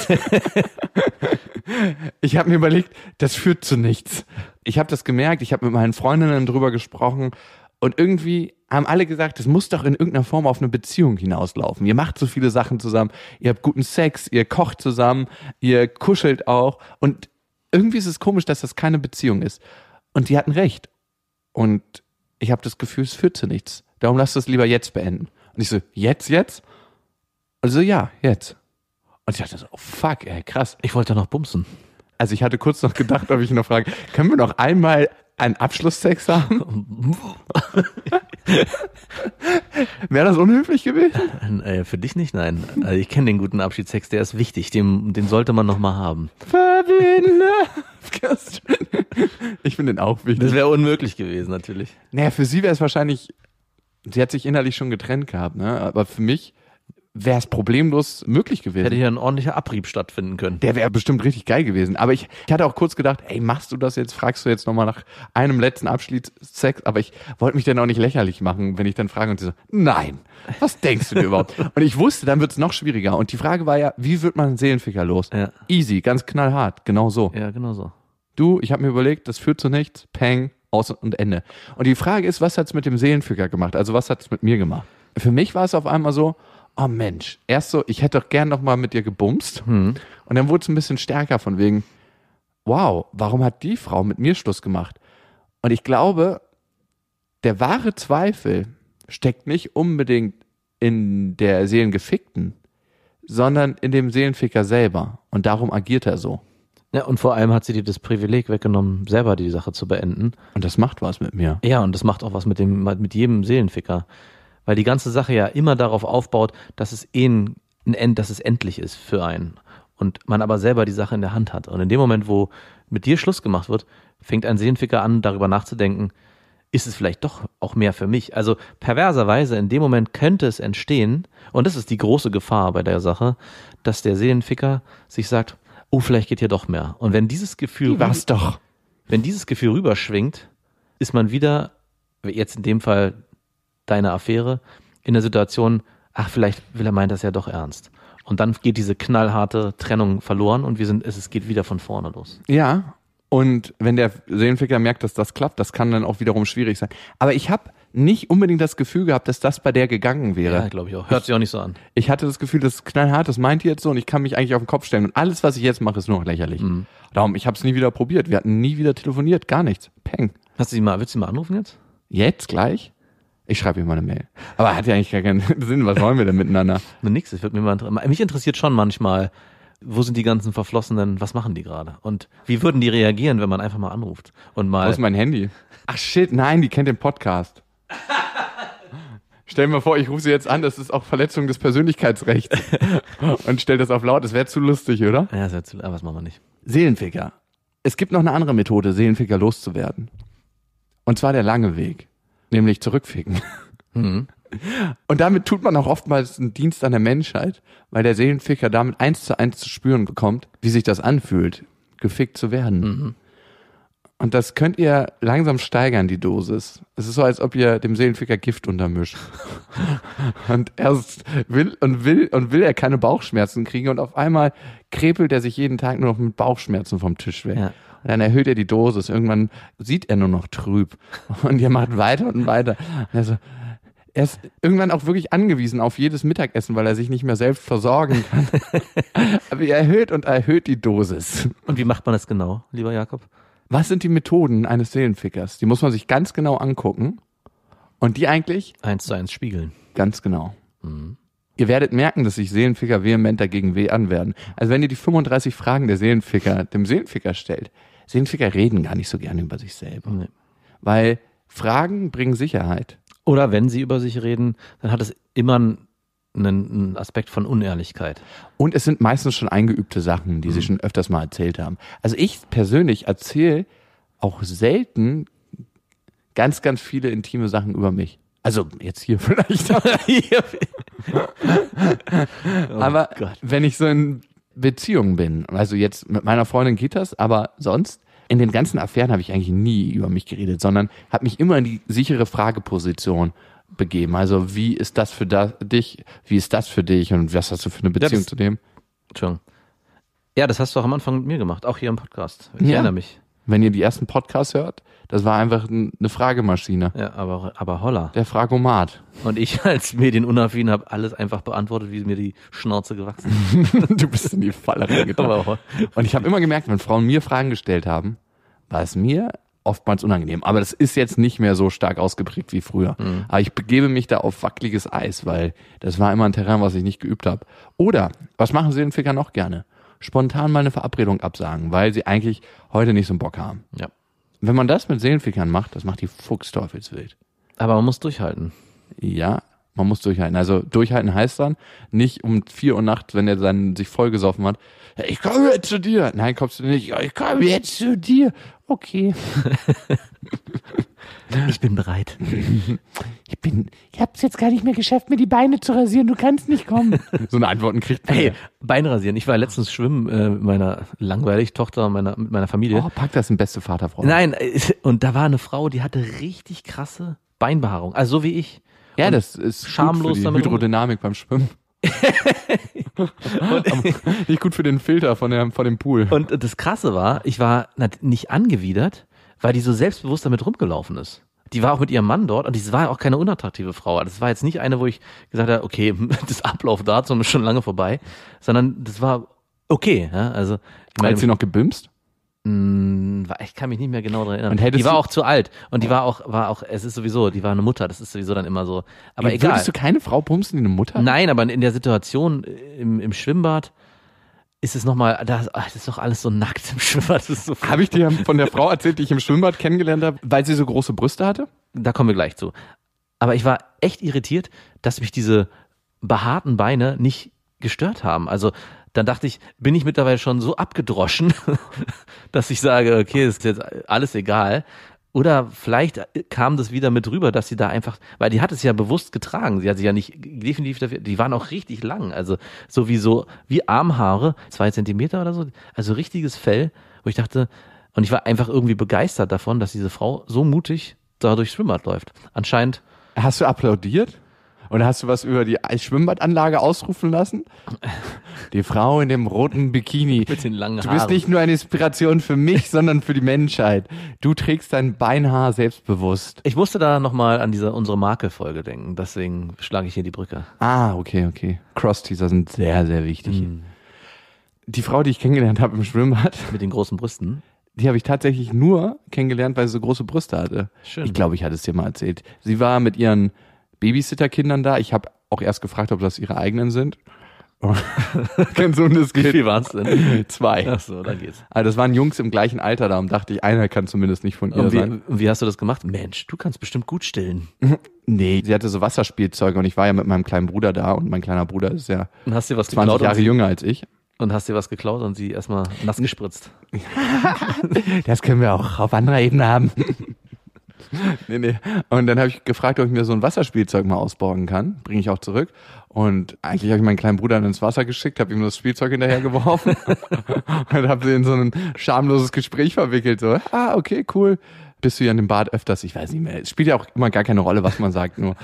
[2.20, 4.24] Ich habe mir überlegt, das führt zu nichts.
[4.64, 7.32] Ich habe das gemerkt, ich habe mit meinen Freundinnen drüber gesprochen
[7.80, 11.86] und irgendwie haben alle gesagt, das muss doch in irgendeiner Form auf eine Beziehung hinauslaufen.
[11.86, 15.26] Ihr macht so viele Sachen zusammen, ihr habt guten Sex, ihr kocht zusammen,
[15.60, 17.28] ihr kuschelt auch und
[17.72, 19.60] irgendwie ist es komisch, dass das keine Beziehung ist.
[20.12, 20.88] Und die hatten recht.
[21.52, 21.82] Und
[22.38, 23.84] ich habe das Gefühl, es führt zu nichts.
[23.98, 25.28] Darum lasst es lieber jetzt beenden.
[25.54, 26.62] Und ich so, jetzt, jetzt?
[27.60, 28.56] Also ja, jetzt.
[29.26, 30.76] Und ich dachte so, oh fuck, ey, krass.
[30.82, 31.64] Ich wollte noch bumsen.
[32.18, 35.56] Also ich hatte kurz noch gedacht, ob ich noch frage, können wir noch einmal einen
[35.56, 37.16] Abschlusssex haben?
[40.08, 41.62] Wäre das unhöflich gewesen?
[41.62, 42.62] Äh, für dich nicht, nein.
[42.82, 45.96] Also ich kenne den guten Abschiedsex, der ist wichtig, den, den sollte man noch mal
[45.96, 46.30] haben.
[49.62, 50.40] Ich finde den auch wichtig.
[50.40, 51.96] Das wäre unmöglich gewesen, natürlich.
[52.12, 53.34] Naja, für sie wäre es wahrscheinlich,
[54.04, 55.80] sie hat sich innerlich schon getrennt gehabt, ne?
[55.80, 56.54] Aber für mich
[57.14, 58.84] wäre es problemlos möglich gewesen.
[58.84, 60.58] Hätte hier ein ordentlicher Abrieb stattfinden können.
[60.60, 61.96] Der wäre bestimmt richtig geil gewesen.
[61.96, 64.12] Aber ich, ich hatte auch kurz gedacht, ey, machst du das jetzt?
[64.12, 66.82] Fragst du jetzt nochmal nach einem letzten Abschiedssex?
[66.84, 69.46] Aber ich wollte mich dann auch nicht lächerlich machen, wenn ich dann frage und sie
[69.46, 70.18] so, nein,
[70.58, 71.54] was denkst du dir überhaupt?
[71.74, 73.16] Und ich wusste, dann wird es noch schwieriger.
[73.16, 75.30] Und die Frage war ja, wie wird man einen Seelenficker los?
[75.32, 75.50] Ja.
[75.68, 77.32] Easy, ganz knallhart, genau so.
[77.34, 77.92] Ja, genau so.
[78.36, 81.42] Du, ich habe mir überlegt, das führt zu nichts, Peng, aus und Ende.
[81.76, 83.76] Und die Frage ist, was hat's mit dem Seelenficker gemacht?
[83.76, 84.86] Also was hat's mit mir gemacht?
[85.16, 86.34] Für mich war es auf einmal so,
[86.76, 89.62] oh Mensch, erst so, ich hätte doch gern noch mal mit dir gebumst.
[90.26, 91.84] Und dann wurde es ein bisschen stärker von wegen,
[92.64, 94.98] wow, warum hat die Frau mit mir Schluss gemacht?
[95.62, 96.40] Und ich glaube,
[97.42, 98.66] der wahre Zweifel
[99.08, 100.34] steckt nicht unbedingt
[100.80, 102.54] in der Seelengefickten,
[103.26, 105.20] sondern in dem Seelenficker selber.
[105.30, 106.40] Und darum agiert er so.
[106.92, 110.32] Ja, und vor allem hat sie dir das Privileg weggenommen, selber die Sache zu beenden.
[110.54, 111.58] Und das macht was mit mir.
[111.64, 114.06] Ja, und das macht auch was mit dem, mit jedem Seelenficker.
[114.64, 118.40] Weil die ganze Sache ja immer darauf aufbaut, dass es eh ein, ein dass es
[118.40, 119.58] endlich ist für einen.
[119.96, 121.68] Und man aber selber die Sache in der Hand hat.
[121.68, 122.50] Und in dem Moment, wo
[122.88, 123.86] mit dir Schluss gemacht wird,
[124.20, 126.10] fängt ein Seelenficker an, darüber nachzudenken,
[126.72, 128.36] ist es vielleicht doch auch mehr für mich?
[128.36, 132.82] Also perverserweise in dem Moment könnte es entstehen, und das ist die große Gefahr bei
[132.82, 133.36] der Sache,
[133.84, 135.56] dass der Seelenficker sich sagt,
[135.90, 136.96] oh, vielleicht geht hier doch mehr.
[136.98, 138.58] Und wenn dieses Gefühl, Was doch.
[139.06, 140.48] wenn dieses Gefühl rüberschwingt,
[140.98, 141.70] ist man wieder,
[142.24, 143.14] jetzt in dem Fall
[143.86, 144.60] deine Affäre,
[145.02, 147.90] in der Situation, ach, vielleicht will er meint das ja doch ernst.
[148.24, 151.78] Und dann geht diese knallharte Trennung verloren und wir sind, es, es geht wieder von
[151.78, 152.40] vorne los.
[152.48, 152.94] Ja.
[153.28, 156.88] Und wenn der Seelenficker merkt, dass das klappt, das kann dann auch wiederum schwierig sein.
[157.18, 160.56] Aber ich habe nicht unbedingt das Gefühl gehabt, dass das bei der gegangen wäre.
[160.56, 161.10] Ja, glaube ich auch.
[161.10, 161.74] Hört sich auch nicht so an.
[161.94, 164.22] Ich hatte das Gefühl, das ist knallhart, das meint die jetzt so und ich kann
[164.22, 165.06] mich eigentlich auf den Kopf stellen.
[165.06, 166.62] Und alles, was ich jetzt mache, ist nur noch lächerlich.
[167.12, 168.30] Darum, ich habe es nie wieder probiert.
[168.30, 169.90] Wir hatten nie wieder telefoniert, gar nichts.
[170.02, 170.32] Peng.
[170.56, 171.78] Hast du sie mal, willst du sie mal anrufen jetzt?
[172.08, 172.92] Jetzt gleich?
[173.46, 174.26] Ich schreibe ihm mal eine Mail.
[174.56, 175.84] Aber hat ja eigentlich gar keinen Sinn.
[175.86, 176.80] Was wollen wir denn miteinander?
[177.02, 177.32] Na, nix.
[177.32, 179.30] Ich würde mir mal, inter- mich interessiert schon manchmal,
[179.82, 181.96] wo sind die ganzen Verflossenen, was machen die gerade?
[182.00, 184.32] Und wie würden die reagieren, wenn man einfach mal anruft?
[184.54, 185.50] Und Wo mal, ist mein Handy?
[185.86, 187.62] Ach shit, nein, die kennt den Podcast.
[189.46, 192.56] Stell mir vor, ich rufe sie jetzt an, das ist auch Verletzung des Persönlichkeitsrechts.
[193.46, 195.28] Und stell das auf laut, das wäre zu lustig, oder?
[195.32, 196.40] ja, ist ja zu, ah, was machen wir nicht?
[196.64, 197.32] Seelenficker.
[197.82, 200.10] Es gibt noch eine andere Methode, Seelenficker loszuwerden.
[201.04, 202.08] Und zwar der lange Weg.
[202.54, 203.40] Nämlich zurückficken.
[203.94, 204.28] Mhm.
[205.08, 209.00] Und damit tut man auch oftmals einen Dienst an der Menschheit, weil der Seelenficker damit
[209.00, 211.64] eins zu eins zu spüren bekommt, wie sich das anfühlt,
[212.00, 213.16] gefickt zu werden.
[214.18, 216.80] Und das könnt ihr langsam steigern, die Dosis.
[216.96, 219.16] Es ist so, als ob ihr dem Seelenficker Gift untermischt.
[220.48, 224.52] und erst will und will und will er keine Bauchschmerzen kriegen und auf einmal
[224.92, 227.58] krepelt er sich jeden Tag nur noch mit Bauchschmerzen vom Tisch weg.
[227.58, 227.72] Ja.
[228.04, 229.08] Dann erhöht er die Dosis.
[229.08, 230.96] Irgendwann sieht er nur noch trüb.
[231.42, 232.76] Und ihr macht weiter und weiter.
[233.12, 233.38] Und
[234.16, 237.64] er ist irgendwann auch wirklich angewiesen auf jedes Mittagessen, weil er sich nicht mehr selbst
[237.64, 238.48] versorgen kann.
[239.50, 241.48] Aber er erhöht und erhöht die Dosis.
[241.66, 243.22] Und wie macht man das genau, lieber Jakob?
[243.68, 245.58] Was sind die Methoden eines Seelenfickers?
[245.58, 247.18] Die muss man sich ganz genau angucken.
[247.98, 249.72] Und die eigentlich Eins zu eins spiegeln.
[249.94, 250.54] ganz genau.
[251.56, 254.34] Ihr werdet merken, dass sich Seelenficker vehement dagegen wehren werden.
[254.54, 257.70] Also wenn ihr die 35 Fragen der Seelenficker dem Seelenficker stellt,
[258.06, 260.10] Seelenficker reden gar nicht so gerne über sich selber.
[260.10, 260.28] Nee.
[260.80, 262.98] Weil Fragen bringen Sicherheit.
[263.24, 265.86] Oder wenn sie über sich reden, dann hat es immer einen,
[266.34, 268.20] einen Aspekt von Unehrlichkeit.
[268.56, 271.78] Und es sind meistens schon eingeübte Sachen, die sie schon öfters mal erzählt haben.
[272.02, 273.66] Also ich persönlich erzähle
[274.18, 275.26] auch selten
[276.34, 278.18] ganz, ganz viele intime Sachen über mich.
[278.42, 279.70] Also jetzt hier vielleicht.
[282.70, 283.38] aber Gott.
[283.42, 284.22] wenn ich so in
[284.56, 289.10] Beziehungen bin, also jetzt mit meiner Freundin geht das, aber sonst in den ganzen Affären
[289.10, 293.32] habe ich eigentlich nie über mich geredet, sondern habe mich immer in die sichere Frageposition
[293.76, 294.16] begeben.
[294.16, 296.04] Also wie ist das für da, dich?
[296.24, 297.12] Wie ist das für dich?
[297.12, 298.58] Und was hast du für eine Beziehung das- zu dem?
[299.08, 299.40] Entschuldigung.
[300.36, 302.50] Ja, das hast du auch am Anfang mit mir gemacht, auch hier im Podcast.
[302.58, 302.74] Ich Ja.
[302.74, 303.20] erinnere mich.
[303.46, 306.92] Wenn ihr die ersten Podcasts hört, das war einfach ein- eine Fragemaschine.
[306.96, 308.10] Ja, aber, aber holla.
[308.14, 309.02] Der Fragomat.
[309.22, 313.30] Und ich als Medienunaffin habe alles einfach beantwortet, wie mir die Schnauze gewachsen
[313.62, 313.74] ist.
[314.02, 315.58] du bist in die Falle reingetan.
[315.94, 318.16] Und ich habe immer gemerkt, wenn Frauen mir Fragen gestellt haben,
[318.70, 319.28] war es mir
[319.62, 320.42] oftmals unangenehm.
[320.44, 322.96] Aber das ist jetzt nicht mehr so stark ausgeprägt wie früher.
[323.28, 326.74] Aber ich begebe mich da auf wackeliges Eis, weil das war immer ein Terrain, was
[326.74, 327.46] ich nicht geübt habe.
[327.76, 329.64] Oder, was machen sie den Ficker noch gerne?
[330.04, 332.42] Spontan mal eine Verabredung absagen, weil sie eigentlich
[332.72, 333.64] heute nicht so einen Bock haben.
[333.74, 333.88] Ja.
[334.42, 337.16] Wenn man das mit Seelenfickern macht, das macht die Fuchsteufelswild.
[337.56, 338.52] Aber man muss durchhalten.
[339.00, 339.42] Ja,
[339.74, 340.36] man muss durchhalten.
[340.36, 341.56] Also durchhalten heißt dann
[341.90, 344.58] nicht um vier Uhr nachts, wenn er dann sich vollgesoffen hat,
[344.98, 346.12] "Ja, ich komme jetzt zu dir.
[346.14, 346.88] Nein, kommst du nicht.
[346.88, 348.32] "Ja, Ich komme jetzt zu dir.
[348.66, 349.14] Okay.
[351.48, 352.16] Ich bin bereit.
[353.26, 356.06] Ich bin, ich hab's jetzt gar nicht mehr geschafft, mir die Beine zu rasieren.
[356.06, 357.00] Du kannst nicht kommen.
[357.30, 358.16] So eine Antworten kriegt man.
[358.16, 358.32] Hey.
[358.60, 359.16] Bein rasieren.
[359.16, 362.82] Ich war letztens schwimmen äh, mit meiner langweilig Tochter meiner, mit meiner Familie.
[362.84, 364.04] Oh, pack das in beste Vaterfrau.
[364.04, 364.36] Nein,
[364.82, 367.94] und da war eine Frau, die hatte richtig krasse Beinbehaarung.
[367.94, 368.62] Also so wie ich.
[368.96, 371.48] ja, und das ist schamlos gut für die damit Hydrodynamik beim Schwimmen.
[374.28, 376.06] Nicht gut für den Filter von, der, von dem Pool.
[376.10, 377.68] Und das Krasse war, ich war
[378.00, 379.06] nicht angewidert,
[379.44, 381.20] weil die so selbstbewusst damit rumgelaufen ist.
[381.52, 384.02] Die war auch mit ihrem Mann dort und die war auch keine unattraktive Frau.
[384.02, 385.94] Das war jetzt nicht eine, wo ich gesagt habe, okay,
[386.28, 388.00] das Ablaufdatum ist schon lange vorbei,
[388.40, 389.26] sondern das war
[389.68, 390.08] okay.
[390.10, 390.30] Ja?
[390.30, 391.90] Also ich meine, Hat sie noch gebimst?
[392.46, 394.72] war- ich kann mich nicht mehr genau daran erinnern.
[394.72, 397.42] Die war auch zu alt und die war auch, war auch, es ist sowieso, die
[397.42, 397.86] war eine Mutter.
[397.86, 398.82] Das ist sowieso dann immer so.
[399.14, 399.52] Aber egal.
[399.52, 401.02] Würdest du keine Frau bumsen, die eine Mutter hat?
[401.04, 402.44] Nein, aber in der Situation
[402.78, 403.72] im, im Schwimmbad
[404.64, 407.18] ist es nochmal, das, ach, das ist doch alles so nackt im Schwimmbad.
[407.18, 410.02] Das ist so Habe ich dir von der Frau erzählt, die ich im Schwimmbad kennengelernt
[410.02, 411.48] habe, weil sie so große Brüste hatte?
[411.74, 412.52] da kommen wir gleich zu.
[413.18, 414.48] Aber ich war echt irritiert,
[414.80, 415.48] dass mich diese
[416.00, 418.28] behaarten Beine nicht gestört haben.
[418.28, 418.52] Also
[418.92, 421.34] dann dachte ich, bin ich mittlerweile schon so abgedroschen,
[422.32, 424.64] dass ich sage, okay, ist jetzt alles egal.
[425.14, 428.62] Oder vielleicht kam das wieder mit rüber, dass sie da einfach, weil die hat es
[428.62, 429.60] ja bewusst getragen.
[429.60, 432.12] Sie hat sich ja nicht definitiv dafür, die waren auch richtig lang.
[432.12, 432.36] Also
[432.68, 435.46] so wie so, wie Armhaare, zwei Zentimeter oder so.
[435.72, 436.72] Also richtiges Fell,
[437.04, 437.48] wo ich dachte,
[437.94, 441.86] und ich war einfach irgendwie begeistert davon, dass diese Frau so mutig da durchs Schwimmbad
[441.86, 442.12] läuft.
[442.32, 442.82] Anscheinend,
[443.16, 444.18] Hast du applaudiert?
[444.70, 447.44] Oder hast du was über die Schwimmbadanlage ausrufen lassen?
[448.52, 450.24] Die Frau in dem roten Bikini.
[450.28, 453.88] Mit den langen Du bist nicht nur eine Inspiration für mich, sondern für die Menschheit.
[454.20, 456.40] Du trägst dein Beinhaar selbstbewusst.
[456.44, 460.44] ich musste da nochmal an diese unsere Marke-Folge denken, deswegen schlage ich hier die Brücke.
[460.58, 461.60] Ah, okay, okay.
[461.74, 463.40] Cross-Teaser sind sehr, sehr wichtig.
[463.40, 463.62] Hm.
[464.66, 467.42] Die Frau, die ich kennengelernt habe im Schwimmbad, Mit den großen Brüsten.
[467.74, 470.70] die habe ich tatsächlich nur kennengelernt, weil sie so große Brüste hatte.
[470.84, 471.04] Schön.
[471.04, 472.22] Ich glaube, ich hatte es dir mal erzählt.
[472.40, 473.30] Sie war mit ihren
[473.84, 474.78] Babysitter-Kindern da.
[474.78, 476.96] Ich habe auch erst gefragt, ob das ihre eigenen sind.
[478.54, 480.24] Kein Sohnes Wie viel waren es denn?
[480.28, 480.66] Zwei.
[480.68, 481.42] Ach so, dann geht's.
[481.50, 484.36] Also das waren Jungs im gleichen Alter da und dachte ich, einer kann zumindest nicht
[484.36, 485.02] von ihr Und sein.
[485.06, 485.82] wie, und wie hast du das gemacht?
[485.84, 487.48] Mensch, du kannst bestimmt gut stillen.
[488.06, 491.08] Nee, sie hatte so Wasserspielzeuge und ich war ja mit meinem kleinen Bruder da und
[491.08, 493.84] mein kleiner Bruder ist ja Und hast dir was 20 geklaut Jahre jünger als ich.
[494.18, 496.50] und hast dir was geklaut und sie erstmal nass gespritzt.
[498.04, 499.70] Das können wir auch auf anderer Ebene haben.
[501.28, 501.54] nee, nee.
[501.88, 504.80] Und dann habe ich gefragt, ob ich mir so ein Wasserspielzeug mal ausborgen kann.
[504.84, 505.50] Bringe ich auch zurück.
[505.88, 509.76] Und eigentlich habe ich meinen kleinen Bruder ins Wasser geschickt, habe ihm das Spielzeug hinterhergeworfen
[510.70, 513.20] und habe sie in so ein schamloses Gespräch verwickelt.
[513.20, 514.38] So, ah, okay, cool.
[514.80, 515.84] Bist du ja in dem Bad öfters?
[515.84, 516.42] Ich weiß nicht mehr.
[516.42, 518.18] Es spielt ja auch immer gar keine Rolle, was man sagt.
[518.18, 518.34] Nur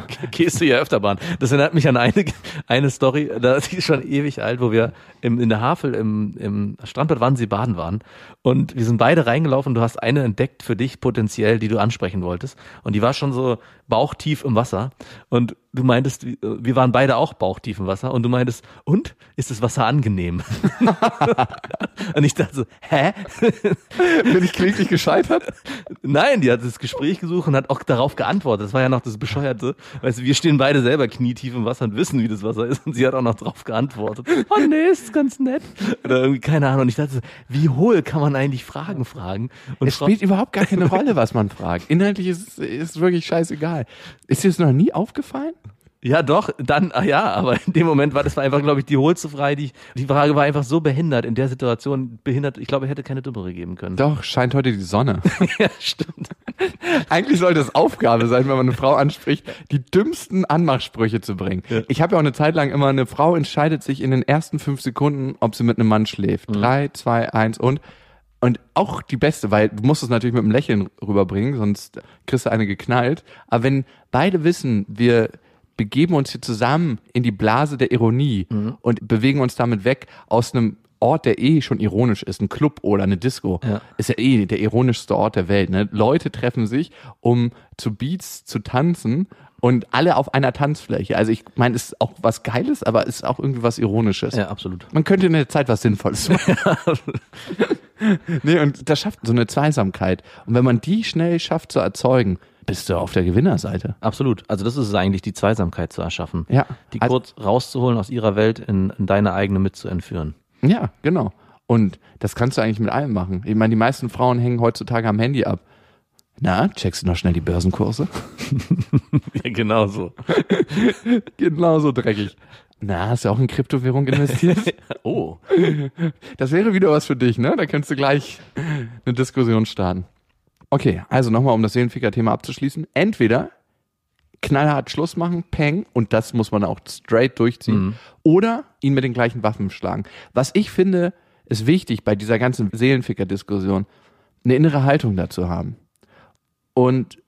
[0.30, 1.18] gehst du ja öfter Bahn.
[1.38, 2.24] Das erinnert mich an eine,
[2.66, 6.34] eine Story, da die ist schon ewig alt, wo wir im, in der Havel im,
[6.38, 8.00] im Strandbad Wannsee baden waren
[8.42, 11.78] und wir sind beide reingelaufen und du hast eine entdeckt für dich potenziell, die du
[11.78, 14.90] ansprechen wolltest und die war schon so bauchtief im Wasser
[15.28, 19.16] und du meintest, wir waren beide auch bauchtief im Wasser und du meintest, und?
[19.36, 20.42] Ist das Wasser angenehm?
[22.14, 23.12] und ich dachte so, hä?
[24.22, 25.44] Bin ich kläglich gescheitert?
[26.02, 28.66] Nein, die hat das Gespräch gesucht und hat auch darauf geantwortet.
[28.66, 29.74] Das war ja noch das Bescheuerte.
[30.00, 32.86] Weißt du, wir stehen beide selber knietief im Wasser und wissen, wie das Wasser ist
[32.86, 34.26] und sie hat auch noch darauf geantwortet.
[34.50, 35.62] Oh nee, ist ganz nett.
[36.04, 36.82] Oder irgendwie, keine Ahnung.
[36.82, 39.50] Und ich dachte so, wie hohl kann man eigentlich Fragen fragen?
[39.78, 41.90] Und es spielt überhaupt gar keine Rolle, was man fragt.
[41.90, 43.86] Inhaltlich ist es wirklich scheißegal.
[44.26, 45.54] Ist dir das noch nie aufgefallen?
[46.04, 48.86] Ja, doch, dann, ah ja, aber in dem Moment war das war einfach, glaube ich,
[48.86, 49.54] die holste Frage.
[49.54, 53.04] Die, die Frage war einfach so behindert, in der Situation behindert, ich glaube, er hätte
[53.04, 53.96] keine dümmere geben können.
[53.96, 55.20] Doch, scheint heute die Sonne.
[55.58, 56.30] ja, stimmt.
[57.08, 61.62] Eigentlich sollte es Aufgabe sein, wenn man eine Frau anspricht, die dümmsten Anmachsprüche zu bringen.
[61.68, 61.82] Ja.
[61.86, 64.58] Ich habe ja auch eine Zeit lang immer, eine Frau entscheidet sich in den ersten
[64.58, 66.50] fünf Sekunden, ob sie mit einem Mann schläft.
[66.50, 66.54] Mhm.
[66.54, 67.80] Drei, zwei, eins und
[68.40, 72.44] und auch die beste, weil du musst es natürlich mit einem Lächeln rüberbringen, sonst kriegst
[72.44, 73.22] du eine geknallt.
[73.46, 75.30] Aber wenn beide wissen, wir
[75.82, 78.76] begeben uns hier zusammen in die Blase der Ironie mhm.
[78.82, 82.78] und bewegen uns damit weg aus einem Ort, der eh schon ironisch ist, ein Club
[82.82, 83.80] oder eine Disco, ja.
[83.96, 85.70] ist ja eh der ironischste Ort der Welt.
[85.70, 85.88] Ne?
[85.90, 89.26] Leute treffen sich, um zu Beats zu tanzen
[89.60, 91.16] und alle auf einer Tanzfläche.
[91.16, 94.36] Also ich meine, es ist auch was Geiles, aber es ist auch irgendwie was Ironisches.
[94.36, 94.86] Ja, absolut.
[94.92, 96.56] Man könnte in der Zeit was Sinnvolles machen.
[98.44, 100.22] nee, und das schafft so eine Zweisamkeit.
[100.46, 103.96] Und wenn man die schnell schafft zu erzeugen, bist du auf der Gewinnerseite.
[104.00, 104.44] Absolut.
[104.48, 106.46] Also das ist es eigentlich, die Zweisamkeit zu erschaffen.
[106.48, 106.66] Ja.
[106.92, 110.34] Die also, kurz rauszuholen aus ihrer Welt in, in deine eigene mitzuentführen.
[110.62, 111.32] Ja, genau.
[111.66, 113.42] Und das kannst du eigentlich mit allem machen.
[113.44, 115.60] Ich meine, die meisten Frauen hängen heutzutage am Handy ab.
[116.40, 118.08] Na, checkst du noch schnell die Börsenkurse?
[119.44, 120.12] ja, genau so.
[121.36, 122.36] genau so dreckig.
[122.80, 124.74] Na, hast du auch in Kryptowährung investiert?
[125.04, 125.38] oh.
[126.36, 127.54] Das wäre wieder was für dich, ne?
[127.56, 128.40] Da könntest du gleich
[129.04, 130.04] eine Diskussion starten.
[130.72, 132.86] Okay, also nochmal, um das Seelenficker-Thema abzuschließen.
[132.94, 133.50] Entweder
[134.40, 137.94] knallhart Schluss machen, peng, und das muss man auch straight durchziehen, mhm.
[138.22, 140.04] oder ihn mit den gleichen Waffen schlagen.
[140.32, 141.12] Was ich finde,
[141.44, 143.84] ist wichtig bei dieser ganzen Seelenficker-Diskussion,
[144.46, 145.76] eine innere Haltung dazu haben.
[146.72, 147.18] Und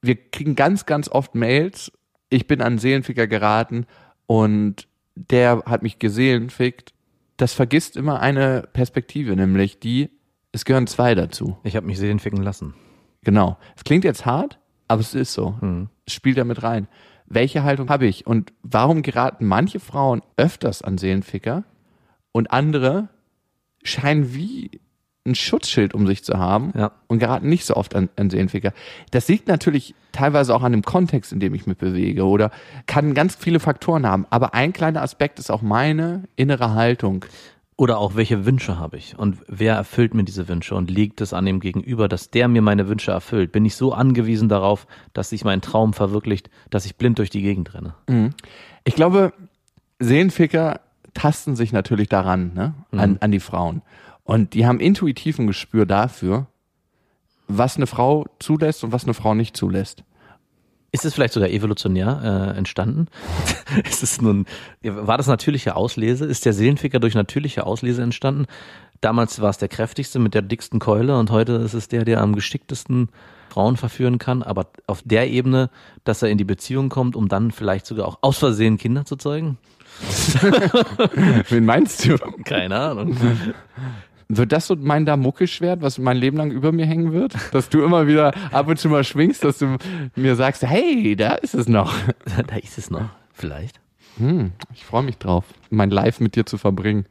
[0.00, 1.90] wir kriegen ganz, ganz oft Mails,
[2.30, 3.86] ich bin an Seelenficker geraten
[4.26, 6.94] und der hat mich geseelenfickt.
[7.38, 10.10] Das vergisst immer eine Perspektive, nämlich die,
[10.58, 11.56] es gehören zwei dazu.
[11.62, 12.74] Ich habe mich seelenficken lassen.
[13.22, 13.58] Genau.
[13.76, 15.54] Es klingt jetzt hart, aber es ist so.
[15.60, 15.88] Mhm.
[16.04, 16.88] Es spielt damit rein.
[17.26, 18.26] Welche Haltung habe ich?
[18.26, 21.62] Und warum geraten manche Frauen öfters an Seelenficker
[22.32, 23.08] und andere
[23.84, 24.80] scheinen wie
[25.24, 26.90] ein Schutzschild um sich zu haben ja.
[27.06, 28.72] und geraten nicht so oft an, an Seelenficker.
[29.12, 32.50] Das liegt natürlich teilweise auch an dem Kontext, in dem ich mich bewege oder
[32.86, 34.26] kann ganz viele Faktoren haben.
[34.30, 37.24] Aber ein kleiner Aspekt ist auch meine innere Haltung.
[37.80, 41.32] Oder auch, welche Wünsche habe ich und wer erfüllt mir diese Wünsche und liegt es
[41.32, 43.52] an dem Gegenüber, dass der mir meine Wünsche erfüllt?
[43.52, 47.40] Bin ich so angewiesen darauf, dass sich mein Traum verwirklicht, dass ich blind durch die
[47.40, 47.94] Gegend renne?
[48.08, 48.30] Mhm.
[48.82, 49.32] Ich glaube,
[50.00, 50.80] Seelenficker
[51.14, 52.74] tasten sich natürlich daran, ne?
[52.90, 53.18] an, mhm.
[53.20, 53.82] an die Frauen.
[54.24, 56.48] Und die haben intuitiv ein Gespür dafür,
[57.46, 60.02] was eine Frau zulässt und was eine Frau nicht zulässt.
[60.98, 63.06] Ist es vielleicht sogar evolutionär äh, entstanden?
[63.88, 64.46] ist es nun,
[64.82, 66.24] war das natürliche Auslese?
[66.24, 68.46] Ist der Seelenficker durch natürliche Auslese entstanden?
[69.00, 72.20] Damals war es der kräftigste mit der dicksten Keule und heute ist es der, der
[72.20, 73.10] am geschicktesten
[73.48, 75.70] Frauen verführen kann, aber auf der Ebene,
[76.02, 79.14] dass er in die Beziehung kommt, um dann vielleicht sogar auch aus Versehen Kinder zu
[79.14, 79.56] zeugen?
[81.48, 82.18] Wen meinst du?
[82.44, 83.16] Keine Ahnung.
[84.30, 87.34] Wird das so mein Damokelschwert, was mein Leben lang über mir hängen wird?
[87.52, 89.78] Dass du immer wieder ab und zu mal schwingst, dass du
[90.16, 91.94] mir sagst, hey, da ist es noch.
[92.46, 93.80] Da ist es noch, vielleicht.
[94.18, 97.06] Hm, ich freue mich drauf, mein Live mit dir zu verbringen.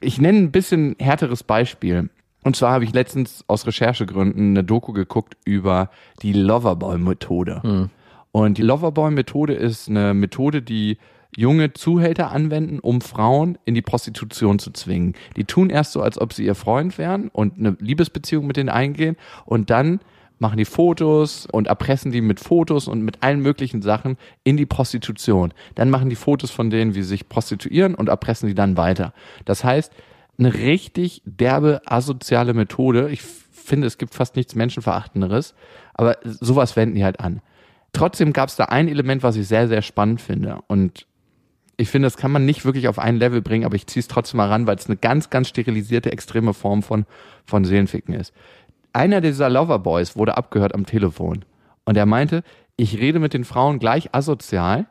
[0.00, 2.10] Ich nenne ein bisschen härteres Beispiel.
[2.42, 5.88] Und zwar habe ich letztens aus Recherchegründen eine Doku geguckt über
[6.20, 7.62] die Loverboy-Methode.
[7.62, 7.90] Hm.
[8.32, 10.98] Und die Loverboy-Methode ist eine Methode, die
[11.36, 15.14] junge Zuhälter anwenden, um Frauen in die Prostitution zu zwingen.
[15.36, 18.68] Die tun erst so, als ob sie ihr Freund wären und eine Liebesbeziehung mit denen
[18.68, 20.00] eingehen und dann
[20.38, 24.66] machen die Fotos und erpressen die mit Fotos und mit allen möglichen Sachen in die
[24.66, 25.54] Prostitution.
[25.74, 29.14] Dann machen die Fotos von denen, wie sie sich prostituieren und erpressen die dann weiter.
[29.44, 29.92] Das heißt,
[30.38, 33.10] eine richtig derbe asoziale Methode.
[33.10, 35.54] Ich finde, es gibt fast nichts Menschenverachtenderes,
[35.94, 37.40] aber sowas wenden die halt an.
[37.92, 40.58] Trotzdem gab es da ein Element, was ich sehr, sehr spannend finde.
[40.66, 41.06] Und
[41.76, 44.08] ich finde, das kann man nicht wirklich auf ein Level bringen, aber ich ziehe es
[44.08, 47.06] trotzdem mal ran, weil es eine ganz, ganz sterilisierte, extreme Form von,
[47.44, 48.32] von Seelenficken ist.
[48.92, 51.44] Einer dieser Loverboys wurde abgehört am Telefon
[51.84, 52.42] Und er meinte,
[52.76, 54.86] ich rede mit den Frauen gleich asozial,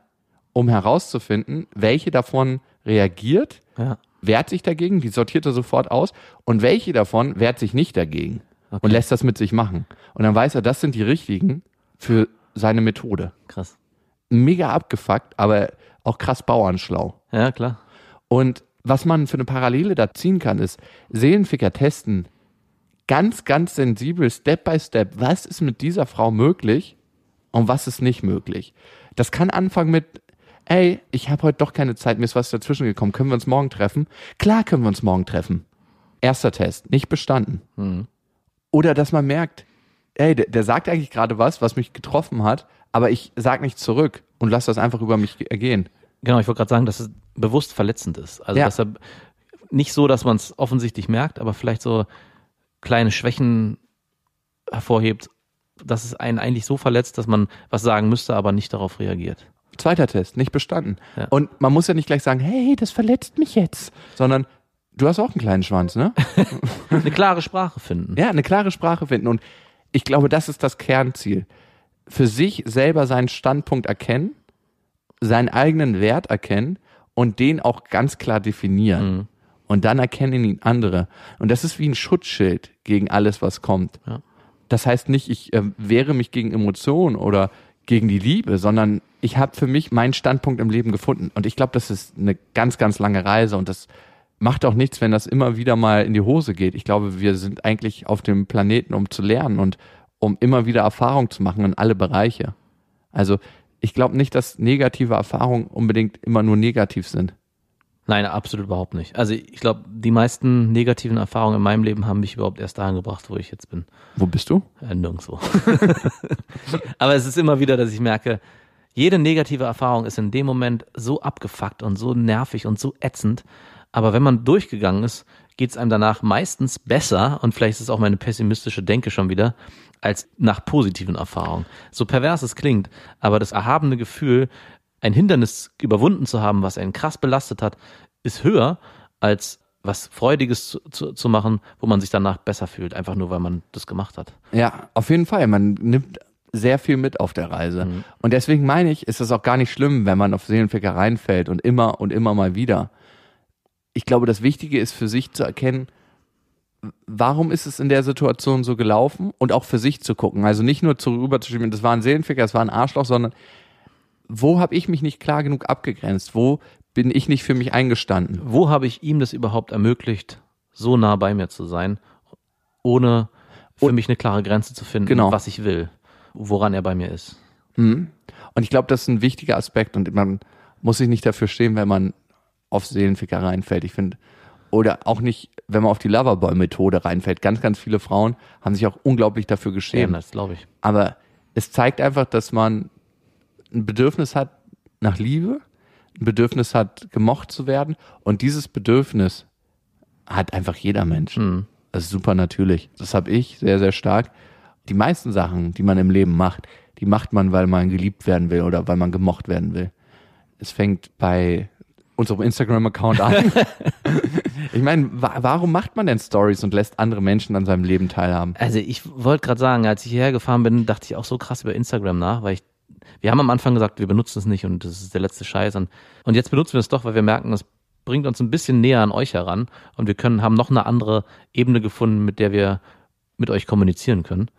[0.54, 3.98] um herauszufinden, welche davon reagiert, Ja.
[4.22, 6.14] wehrt sich dagegen, die sortiert er sofort aus,
[6.46, 8.42] und welche davon wehrt sich nicht dagegen
[8.82, 9.86] und lässt das mit sich machen.
[10.14, 11.64] Und dann weiß er, das sind die richtigen
[11.98, 13.32] für seine Methode.
[13.48, 13.78] Krass.
[14.34, 15.72] Mega abgefuckt, aber
[16.04, 17.22] auch krass bauernschlau.
[17.32, 17.80] Ja, klar.
[18.28, 20.80] Und was man für eine Parallele da ziehen kann, ist
[21.10, 22.28] Seelenficker testen
[23.08, 26.98] ganz, ganz sensibel, Step by Step, was ist mit dieser Frau möglich
[27.52, 28.74] und was ist nicht möglich.
[29.16, 30.22] Das kann anfangen mit,
[30.66, 33.48] ey, ich habe heute doch keine Zeit, mir ist was dazwischen gekommen, können wir uns
[33.48, 34.08] morgen treffen?
[34.38, 35.66] Klar können wir uns morgen treffen.
[36.22, 37.62] Erster Test, nicht bestanden.
[38.72, 39.66] Oder dass man merkt,
[40.16, 43.80] ey, der, der sagt eigentlich gerade was, was mich getroffen hat, aber ich sag nicht
[43.80, 45.90] zurück und lass das einfach über mich ergehen.
[46.24, 48.42] Genau, ich wollte gerade sagen, dass es bewusst verletzend ist.
[48.42, 48.66] Also Ja.
[48.66, 48.88] dass er
[49.72, 52.06] nicht so, dass man es offensichtlich merkt, aber vielleicht so
[52.82, 53.78] kleine Schwächen
[54.72, 55.30] hervorhebt,
[55.84, 59.48] dass es einen eigentlich so verletzt, dass man was sagen müsste, aber nicht darauf reagiert.
[59.78, 60.98] Zweiter Test, nicht bestanden.
[61.16, 61.28] Ja.
[61.30, 64.46] Und man muss ja nicht gleich sagen, hey, das verletzt mich jetzt, sondern
[64.92, 66.14] du hast auch einen kleinen Schwanz, ne?
[66.92, 68.16] Eine klare Sprache finden.
[68.20, 69.28] ja, eine klare Sprache finden.
[69.28, 69.42] Und
[69.94, 71.46] ich glaube, das ist das Kernziel.
[72.08, 74.32] Für sich selber seinen Standpunkt erkennen,
[75.22, 76.78] seinen eigenen Wert erkennen
[77.14, 79.28] und den auch ganz klar definieren.
[79.68, 81.08] Und dann erkennen ihn andere.
[81.40, 84.00] Und das ist wie ein Schutzschild gegen alles, was kommt.
[84.06, 84.22] Ja.
[84.68, 87.50] Das heißt nicht, ich äh, wehre mich gegen Emotionen oder
[87.86, 91.32] gegen die Liebe, sondern ich habe für mich meinen Standpunkt im Leben gefunden.
[91.36, 93.88] Und ich glaube, das ist eine ganz, ganz lange Reise und das
[94.44, 96.76] macht auch nichts, wenn das immer wieder mal in die Hose geht.
[96.76, 99.78] Ich glaube, wir sind eigentlich auf dem Planeten, um zu lernen und
[100.20, 102.54] um immer wieder Erfahrung zu machen in alle Bereiche.
[103.12, 103.40] Also
[103.80, 107.34] ich glaube nicht, dass negative Erfahrungen unbedingt immer nur negativ sind.
[108.06, 109.16] Nein, absolut überhaupt nicht.
[109.16, 112.96] Also ich glaube, die meisten negativen Erfahrungen in meinem Leben haben mich überhaupt erst dahin
[112.96, 113.86] gebracht, wo ich jetzt bin.
[114.18, 114.62] Wo bist du?
[114.82, 115.40] Äh, nirgendwo.
[116.98, 118.42] Aber es ist immer wieder, dass ich merke,
[118.94, 123.46] jede negative Erfahrung ist in dem Moment so abgefuckt und so nervig und so ätzend.
[123.94, 125.26] Aber wenn man durchgegangen ist,
[125.56, 129.30] geht es einem danach meistens besser und vielleicht ist es auch meine pessimistische Denke schon
[129.30, 129.56] wieder,
[130.02, 131.66] als nach positiven Erfahrungen.
[131.92, 132.90] So pervers es klingt,
[133.22, 134.50] aber das erhabene Gefühl,
[135.00, 137.78] ein Hindernis überwunden zu haben, was einen krass belastet hat,
[138.24, 138.80] ist höher
[139.20, 143.30] als was Freudiges zu, zu, zu machen, wo man sich danach besser fühlt, einfach nur
[143.30, 144.34] weil man das gemacht hat.
[144.54, 145.46] Ja, auf jeden Fall.
[145.48, 146.20] Man nimmt
[146.54, 147.88] sehr viel mit auf der Reise.
[148.22, 151.50] Und deswegen meine ich, ist es auch gar nicht schlimm, wenn man auf Seelenficker reinfällt
[151.50, 152.92] und immer und immer mal wieder.
[153.94, 155.88] Ich glaube, das Wichtige ist für sich zu erkennen,
[157.08, 160.46] warum ist es in der Situation so gelaufen und auch für sich zu gucken.
[160.46, 163.34] Also nicht nur zu rüberzuschieben, das war ein Seelenficker, das war ein Arschloch, sondern
[164.28, 166.34] wo habe ich mich nicht klar genug abgegrenzt?
[166.36, 166.60] Wo
[166.94, 168.42] bin ich nicht für mich eingestanden?
[168.44, 170.42] Wo habe ich ihm das überhaupt ermöglicht,
[170.72, 172.00] so nah bei mir zu sein,
[172.82, 173.30] ohne
[173.76, 175.32] für mich eine klare Grenze zu finden, Genau.
[175.32, 175.90] was ich will,
[176.34, 177.38] woran er bei mir ist.
[177.76, 178.10] Und
[178.58, 180.40] ich glaube, das ist ein wichtiger Aspekt und man
[180.82, 182.14] muss sich nicht dafür stehen, wenn man
[182.74, 183.84] auf Seelenficker reinfällt.
[183.84, 184.18] Ich finde,
[184.72, 187.42] oder auch nicht, wenn man auf die Loverboy-Methode reinfällt.
[187.42, 190.14] Ganz, ganz viele Frauen haben sich auch unglaublich dafür Ja, geschämt.
[190.16, 190.68] das glaube ich.
[190.82, 191.18] Aber
[191.54, 192.90] es zeigt einfach, dass man
[193.74, 194.50] ein Bedürfnis hat
[195.00, 195.60] nach Liebe,
[196.20, 197.96] ein Bedürfnis hat, gemocht zu werden.
[198.24, 199.46] Und dieses Bedürfnis
[200.28, 201.40] hat einfach jeder Mensch.
[201.92, 202.90] Das ist super natürlich.
[202.98, 204.32] Das habe ich sehr, sehr stark.
[204.90, 206.68] Die meisten Sachen, die man im Leben macht,
[207.00, 209.92] die macht man, weil man geliebt werden will oder weil man gemocht werden will.
[210.60, 211.70] Es fängt bei
[212.24, 213.52] unserem Instagram-Account an.
[214.74, 218.08] ich meine, wa warum macht man denn Stories und lässt andere Menschen an seinem Leben
[218.08, 218.56] teilhaben?
[218.58, 221.64] Also ich wollte gerade sagen, als ich hierher gefahren bin, dachte ich auch so krass
[221.64, 222.64] über Instagram nach, weil ich,
[223.20, 225.76] wir haben am Anfang gesagt, wir benutzen es nicht und das ist der letzte Scheiß.
[225.76, 225.90] Und,
[226.24, 227.66] und jetzt benutzen wir es doch, weil wir merken, das
[228.06, 229.68] bringt uns ein bisschen näher an euch heran
[229.98, 232.80] und wir können, haben noch eine andere Ebene gefunden, mit der wir
[233.38, 234.50] mit euch kommunizieren können.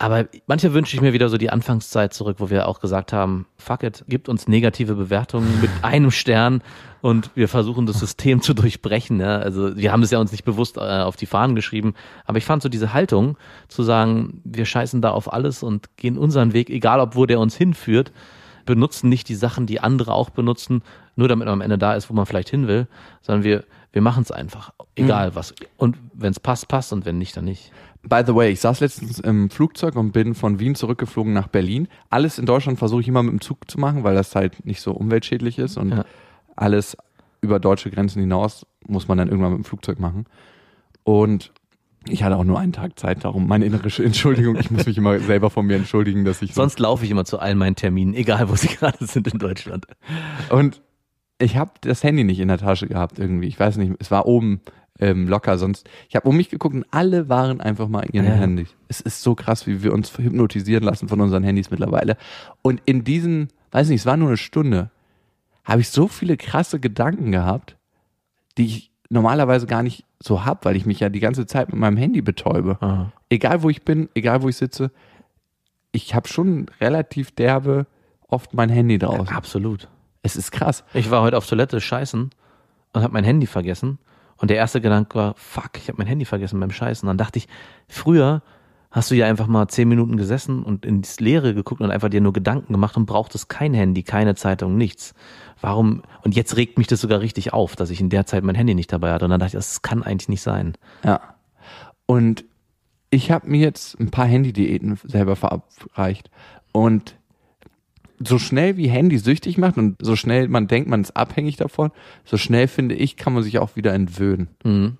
[0.00, 3.46] Aber manche wünsche ich mir wieder so die Anfangszeit zurück, wo wir auch gesagt haben,
[3.56, 6.62] fuck it, gibt uns negative Bewertungen mit einem Stern
[7.00, 9.18] und wir versuchen das System zu durchbrechen.
[9.18, 9.38] Ja?
[9.38, 11.94] Also wir haben es ja uns nicht bewusst äh, auf die Fahnen geschrieben,
[12.26, 13.36] aber ich fand so diese Haltung
[13.66, 17.40] zu sagen, wir scheißen da auf alles und gehen unseren Weg, egal ob wo der
[17.40, 18.12] uns hinführt,
[18.66, 20.82] benutzen nicht die Sachen, die andere auch benutzen,
[21.16, 22.86] nur damit man am Ende da ist, wo man vielleicht hin will,
[23.22, 23.64] sondern wir,
[23.98, 25.52] wir machen es einfach, egal was.
[25.76, 27.72] Und wenn es passt, passt und wenn nicht, dann nicht.
[28.04, 31.88] By the way, ich saß letztens im Flugzeug und bin von Wien zurückgeflogen nach Berlin.
[32.08, 34.80] Alles in Deutschland versuche ich immer mit dem Zug zu machen, weil das halt nicht
[34.80, 36.04] so umweltschädlich ist und Ja.
[36.54, 36.96] alles
[37.40, 40.26] über deutsche Grenzen hinaus muss man dann irgendwann mit dem Flugzeug machen.
[41.02, 41.50] Und
[42.08, 44.54] ich hatte auch nur einen Tag Zeit, darum meine innere Entschuldigung.
[44.60, 47.24] Ich muss mich immer selber von mir entschuldigen, dass ich so Sonst laufe ich immer
[47.24, 49.86] zu allen meinen Terminen, egal wo sie gerade sind in Deutschland.
[50.50, 50.82] Und
[51.38, 53.46] ich habe das Handy nicht in der Tasche gehabt irgendwie.
[53.46, 54.60] Ich weiß nicht, es war oben
[54.98, 55.58] ähm, locker.
[55.58, 58.32] Sonst, ich habe um mich geguckt und alle waren einfach mal in ihren Ja.
[58.34, 58.74] Handys.
[58.88, 62.16] Es ist so krass, wie wir uns hypnotisieren lassen von unseren Handys mittlerweile.
[62.62, 64.90] Und in diesen, weiß nicht, es war nur eine Stunde,
[65.64, 67.76] habe ich so viele krasse Gedanken gehabt,
[68.56, 71.78] die ich normalerweise gar nicht so hab, weil ich mich ja die ganze Zeit mit
[71.78, 72.78] meinem Handy betäube.
[72.80, 73.12] Aha.
[73.30, 74.90] Egal wo ich bin, egal wo ich sitze,
[75.92, 77.86] ich habe schon relativ derbe
[78.26, 79.28] oft mein Handy draußen.
[79.28, 79.88] Absolut.
[80.22, 80.84] Es ist krass.
[80.94, 82.30] Ich war heute auf Toilette scheißen
[82.92, 83.98] und habe mein Handy vergessen.
[84.36, 87.06] Und der erste Gedanke war, fuck, ich habe mein Handy vergessen beim Scheißen.
[87.06, 87.48] Dann dachte ich,
[87.88, 88.42] früher
[88.90, 92.20] hast du ja einfach mal zehn Minuten gesessen und ins Leere geguckt und einfach dir
[92.20, 95.14] nur Gedanken gemacht und brauchtest kein Handy, keine Zeitung, nichts.
[95.60, 96.02] Warum?
[96.22, 98.74] Und jetzt regt mich das sogar richtig auf, dass ich in der Zeit mein Handy
[98.74, 99.26] nicht dabei hatte.
[99.26, 100.74] Und dann dachte ich, das kann eigentlich nicht sein.
[101.04, 101.20] Ja.
[102.06, 102.44] Und
[103.10, 106.30] ich habe mir jetzt ein paar Handy-Diäten selber verabreicht.
[106.72, 107.17] Und
[108.20, 111.90] so schnell wie Handy süchtig macht und so schnell man denkt, man ist abhängig davon,
[112.24, 114.48] so schnell finde ich, kann man sich auch wieder entwöhnen.
[114.64, 114.96] Mhm.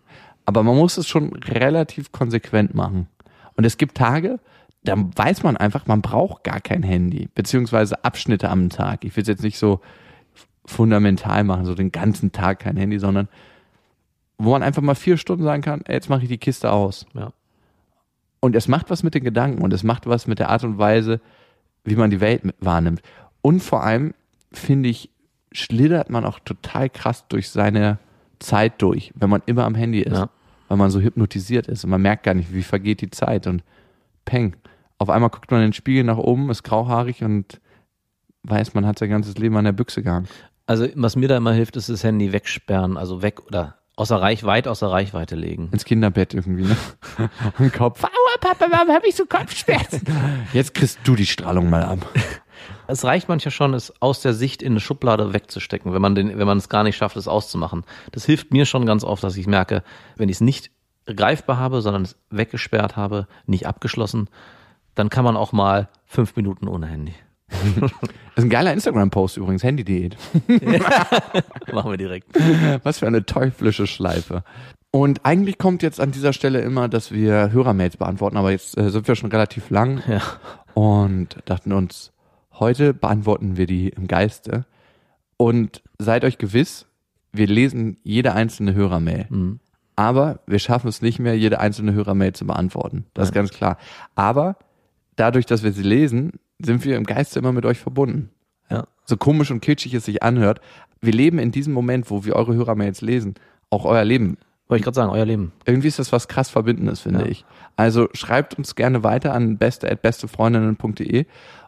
[0.47, 3.09] Aber man muss es schon relativ konsequent machen.
[3.55, 4.39] Und es gibt Tage,
[4.85, 9.05] da weiß man einfach, man braucht gar kein Handy, beziehungsweise Abschnitte am Tag.
[9.05, 9.81] Ich will es jetzt nicht so
[10.65, 13.29] fundamental machen, so den ganzen Tag kein Handy, sondern
[14.39, 17.07] wo man einfach mal vier Stunden sagen kann, ey, jetzt mache ich die Kiste aus.
[17.15, 17.33] Ja.
[18.41, 20.79] Und es macht was mit den Gedanken und es macht was mit der Art und
[20.79, 21.21] Weise,
[21.89, 23.03] wie man die Welt wahrnimmt.
[23.43, 24.15] Und vor allem,
[24.53, 25.11] finde ich,
[25.53, 27.99] schlittert man auch total krass durch seine
[28.39, 30.17] Zeit durch, wenn man immer am Handy ist.
[30.17, 30.31] Ja.
[30.69, 33.63] Weil man so hypnotisiert ist und man merkt gar nicht, wie vergeht die Zeit und
[34.27, 34.55] peng.
[34.99, 37.61] Auf einmal guckt man in den Spiegel nach oben, ist grauhaarig und
[38.43, 40.29] weiß, man hat sein ganzes Leben an der Büchse gehangen.
[40.67, 44.45] Also was mir da immer hilft, ist das Handy wegsperren, also weg oder außer Reich,
[44.45, 45.69] weit außer Reichweite legen.
[45.73, 46.77] Ins Kinderbett irgendwie, ne?
[47.59, 48.05] Im Kopf.
[48.05, 50.03] Aua, Papa, warum habe ich so Kopfschmerzen?
[50.53, 52.07] Jetzt kriegst du die Strahlung mal ab.
[52.91, 56.39] Es reicht manchmal schon, es aus der Sicht in eine Schublade wegzustecken, wenn man den,
[56.39, 57.85] wenn man es gar nicht schafft, es auszumachen.
[58.13, 59.83] Das hilft mir schon ganz oft, dass ich merke,
[60.17, 60.71] wenn ich es nicht
[61.05, 64.29] greifbar habe, sondern es weggesperrt habe, nicht abgeschlossen,
[64.95, 67.15] dann kann man auch mal fünf Minuten ohne Handy.
[68.35, 70.17] Das ist ein geiler Instagram-Post übrigens, Handy-Diät.
[71.73, 72.29] Machen wir direkt.
[72.85, 74.45] Was für eine teuflische Schleife.
[74.93, 78.91] Und eigentlich kommt jetzt an dieser Stelle immer, dass wir Hörermails beantworten, aber jetzt äh,
[78.91, 80.23] sind wir schon relativ lang Ja.
[80.75, 82.13] und dachten uns,
[82.55, 84.65] heute beantworten wir die im Geiste.
[85.37, 86.87] Und seid euch gewiss,
[87.33, 89.27] wir lesen jede einzelne Hörermail.
[89.31, 89.61] Mhm.
[89.97, 93.07] Aber wir schaffen es nicht mehr, jede einzelne Hörermail zu beantworten.
[93.15, 93.79] Das ist ganz klar.
[94.15, 94.57] Aber
[95.17, 98.31] dadurch, dass wir sie lesen, sind wir im Geiste immer mit euch verbunden.
[98.71, 98.87] Ja.
[99.05, 100.61] So komisch und kitschig es sich anhört.
[101.01, 103.35] Wir leben in diesem Moment, wo wir eure Hörermails lesen,
[103.71, 104.37] auch euer Leben.
[104.67, 105.53] Wollte ich gerade sagen, euer Leben.
[105.65, 107.27] Irgendwie ist das was krass Verbindendes, finde Ja.
[107.27, 107.45] ich.
[107.77, 111.25] Also schreibt uns gerne weiter an beste.bestefreundinnen.de.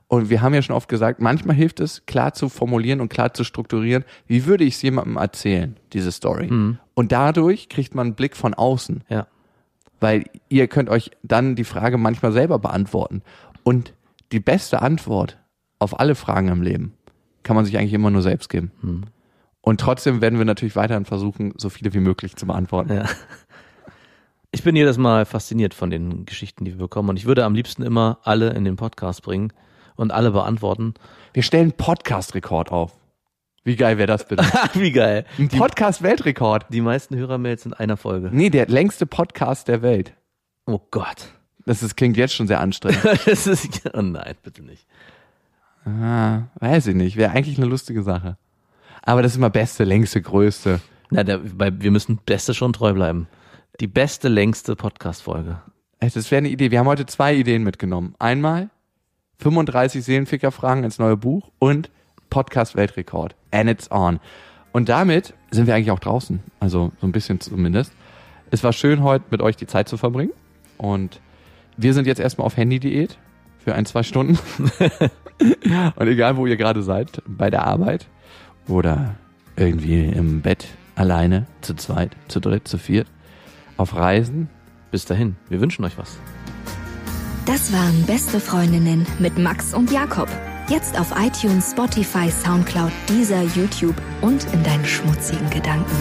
[0.09, 3.33] Und wir haben ja schon oft gesagt, manchmal hilft es, klar zu formulieren und klar
[3.33, 6.51] zu strukturieren, wie würde ich es jemandem erzählen, diese Story.
[6.95, 9.29] Und dadurch kriegt man einen Blick von außen, Ja.
[10.01, 13.23] weil ihr könnt euch dann die Frage manchmal selber beantworten.
[13.63, 13.95] Und
[14.33, 15.39] die beste Antwort
[15.79, 16.95] auf alle Fragen im Leben
[17.43, 18.71] kann man sich eigentlich immer nur selbst geben.
[19.63, 22.93] Und trotzdem werden wir natürlich weiterhin versuchen, so viele wie möglich zu beantworten.
[22.93, 23.09] Ja.
[24.53, 27.09] Ich bin jedes Mal fasziniert von den Geschichten, die wir bekommen.
[27.11, 29.53] Und ich würde am liebsten immer alle in den Podcast bringen
[29.95, 30.95] und alle beantworten.
[31.33, 32.99] Wir stellen Podcast-Rekord auf.
[33.63, 34.43] Wie geil wäre das bitte?
[34.75, 35.25] Wie geil.
[35.39, 36.67] Ein Podcast-Weltrekord.
[36.71, 38.31] Die meisten Hörermails in einer Folge.
[38.33, 40.15] Nee, der längste Podcast der Welt.
[40.67, 41.29] Oh Gott.
[41.67, 43.03] Das ist, klingt jetzt schon sehr anstrengend.
[43.27, 44.87] Das ist, oh nein, bitte nicht.
[45.85, 47.17] ah, weiß ich nicht.
[47.17, 48.37] Wäre eigentlich eine lustige Sache.
[49.03, 50.81] Aber das ist immer beste, längste, größte.
[51.11, 53.29] Na, der, bei, wir müssen Beste schon treu bleiben.
[53.81, 55.61] Die beste, längste Podcast-Folge.
[56.01, 56.71] Das wäre eine Idee.
[56.71, 58.15] Wir haben heute zwei Ideen mitgenommen.
[58.19, 58.71] Einmal
[59.39, 61.91] 35 Seelenficker-Fragen ins neue Buch und
[62.31, 63.35] Podcast-Weltrekord.
[63.51, 64.21] And it's on.
[64.73, 66.41] Und damit sind wir eigentlich auch draußen.
[66.61, 67.93] Also so ein bisschen zumindest.
[68.51, 70.33] Es war schön, heute mit euch die Zeit zu verbringen.
[70.77, 71.21] Und
[71.81, 73.19] wir sind jetzt erstmal auf Handy-Diät
[73.59, 74.39] für ein, zwei Stunden.
[75.97, 78.07] und egal, wo ihr gerade seid, bei der Arbeit
[78.69, 79.17] oder
[79.57, 83.07] irgendwie im Bett, alleine, zu zweit, zu dritt, zu viert,
[83.77, 84.49] auf Reisen,
[84.91, 86.19] Bis dahin, wir wünschen euch was.
[87.47, 90.29] Das waren Beste Freundinnen mit Max und Jakob.
[90.69, 95.97] Jetzt auf iTunes, Spotify, Soundcloud, Deezer, YouTube und in deinen schmutzigen Gedanken.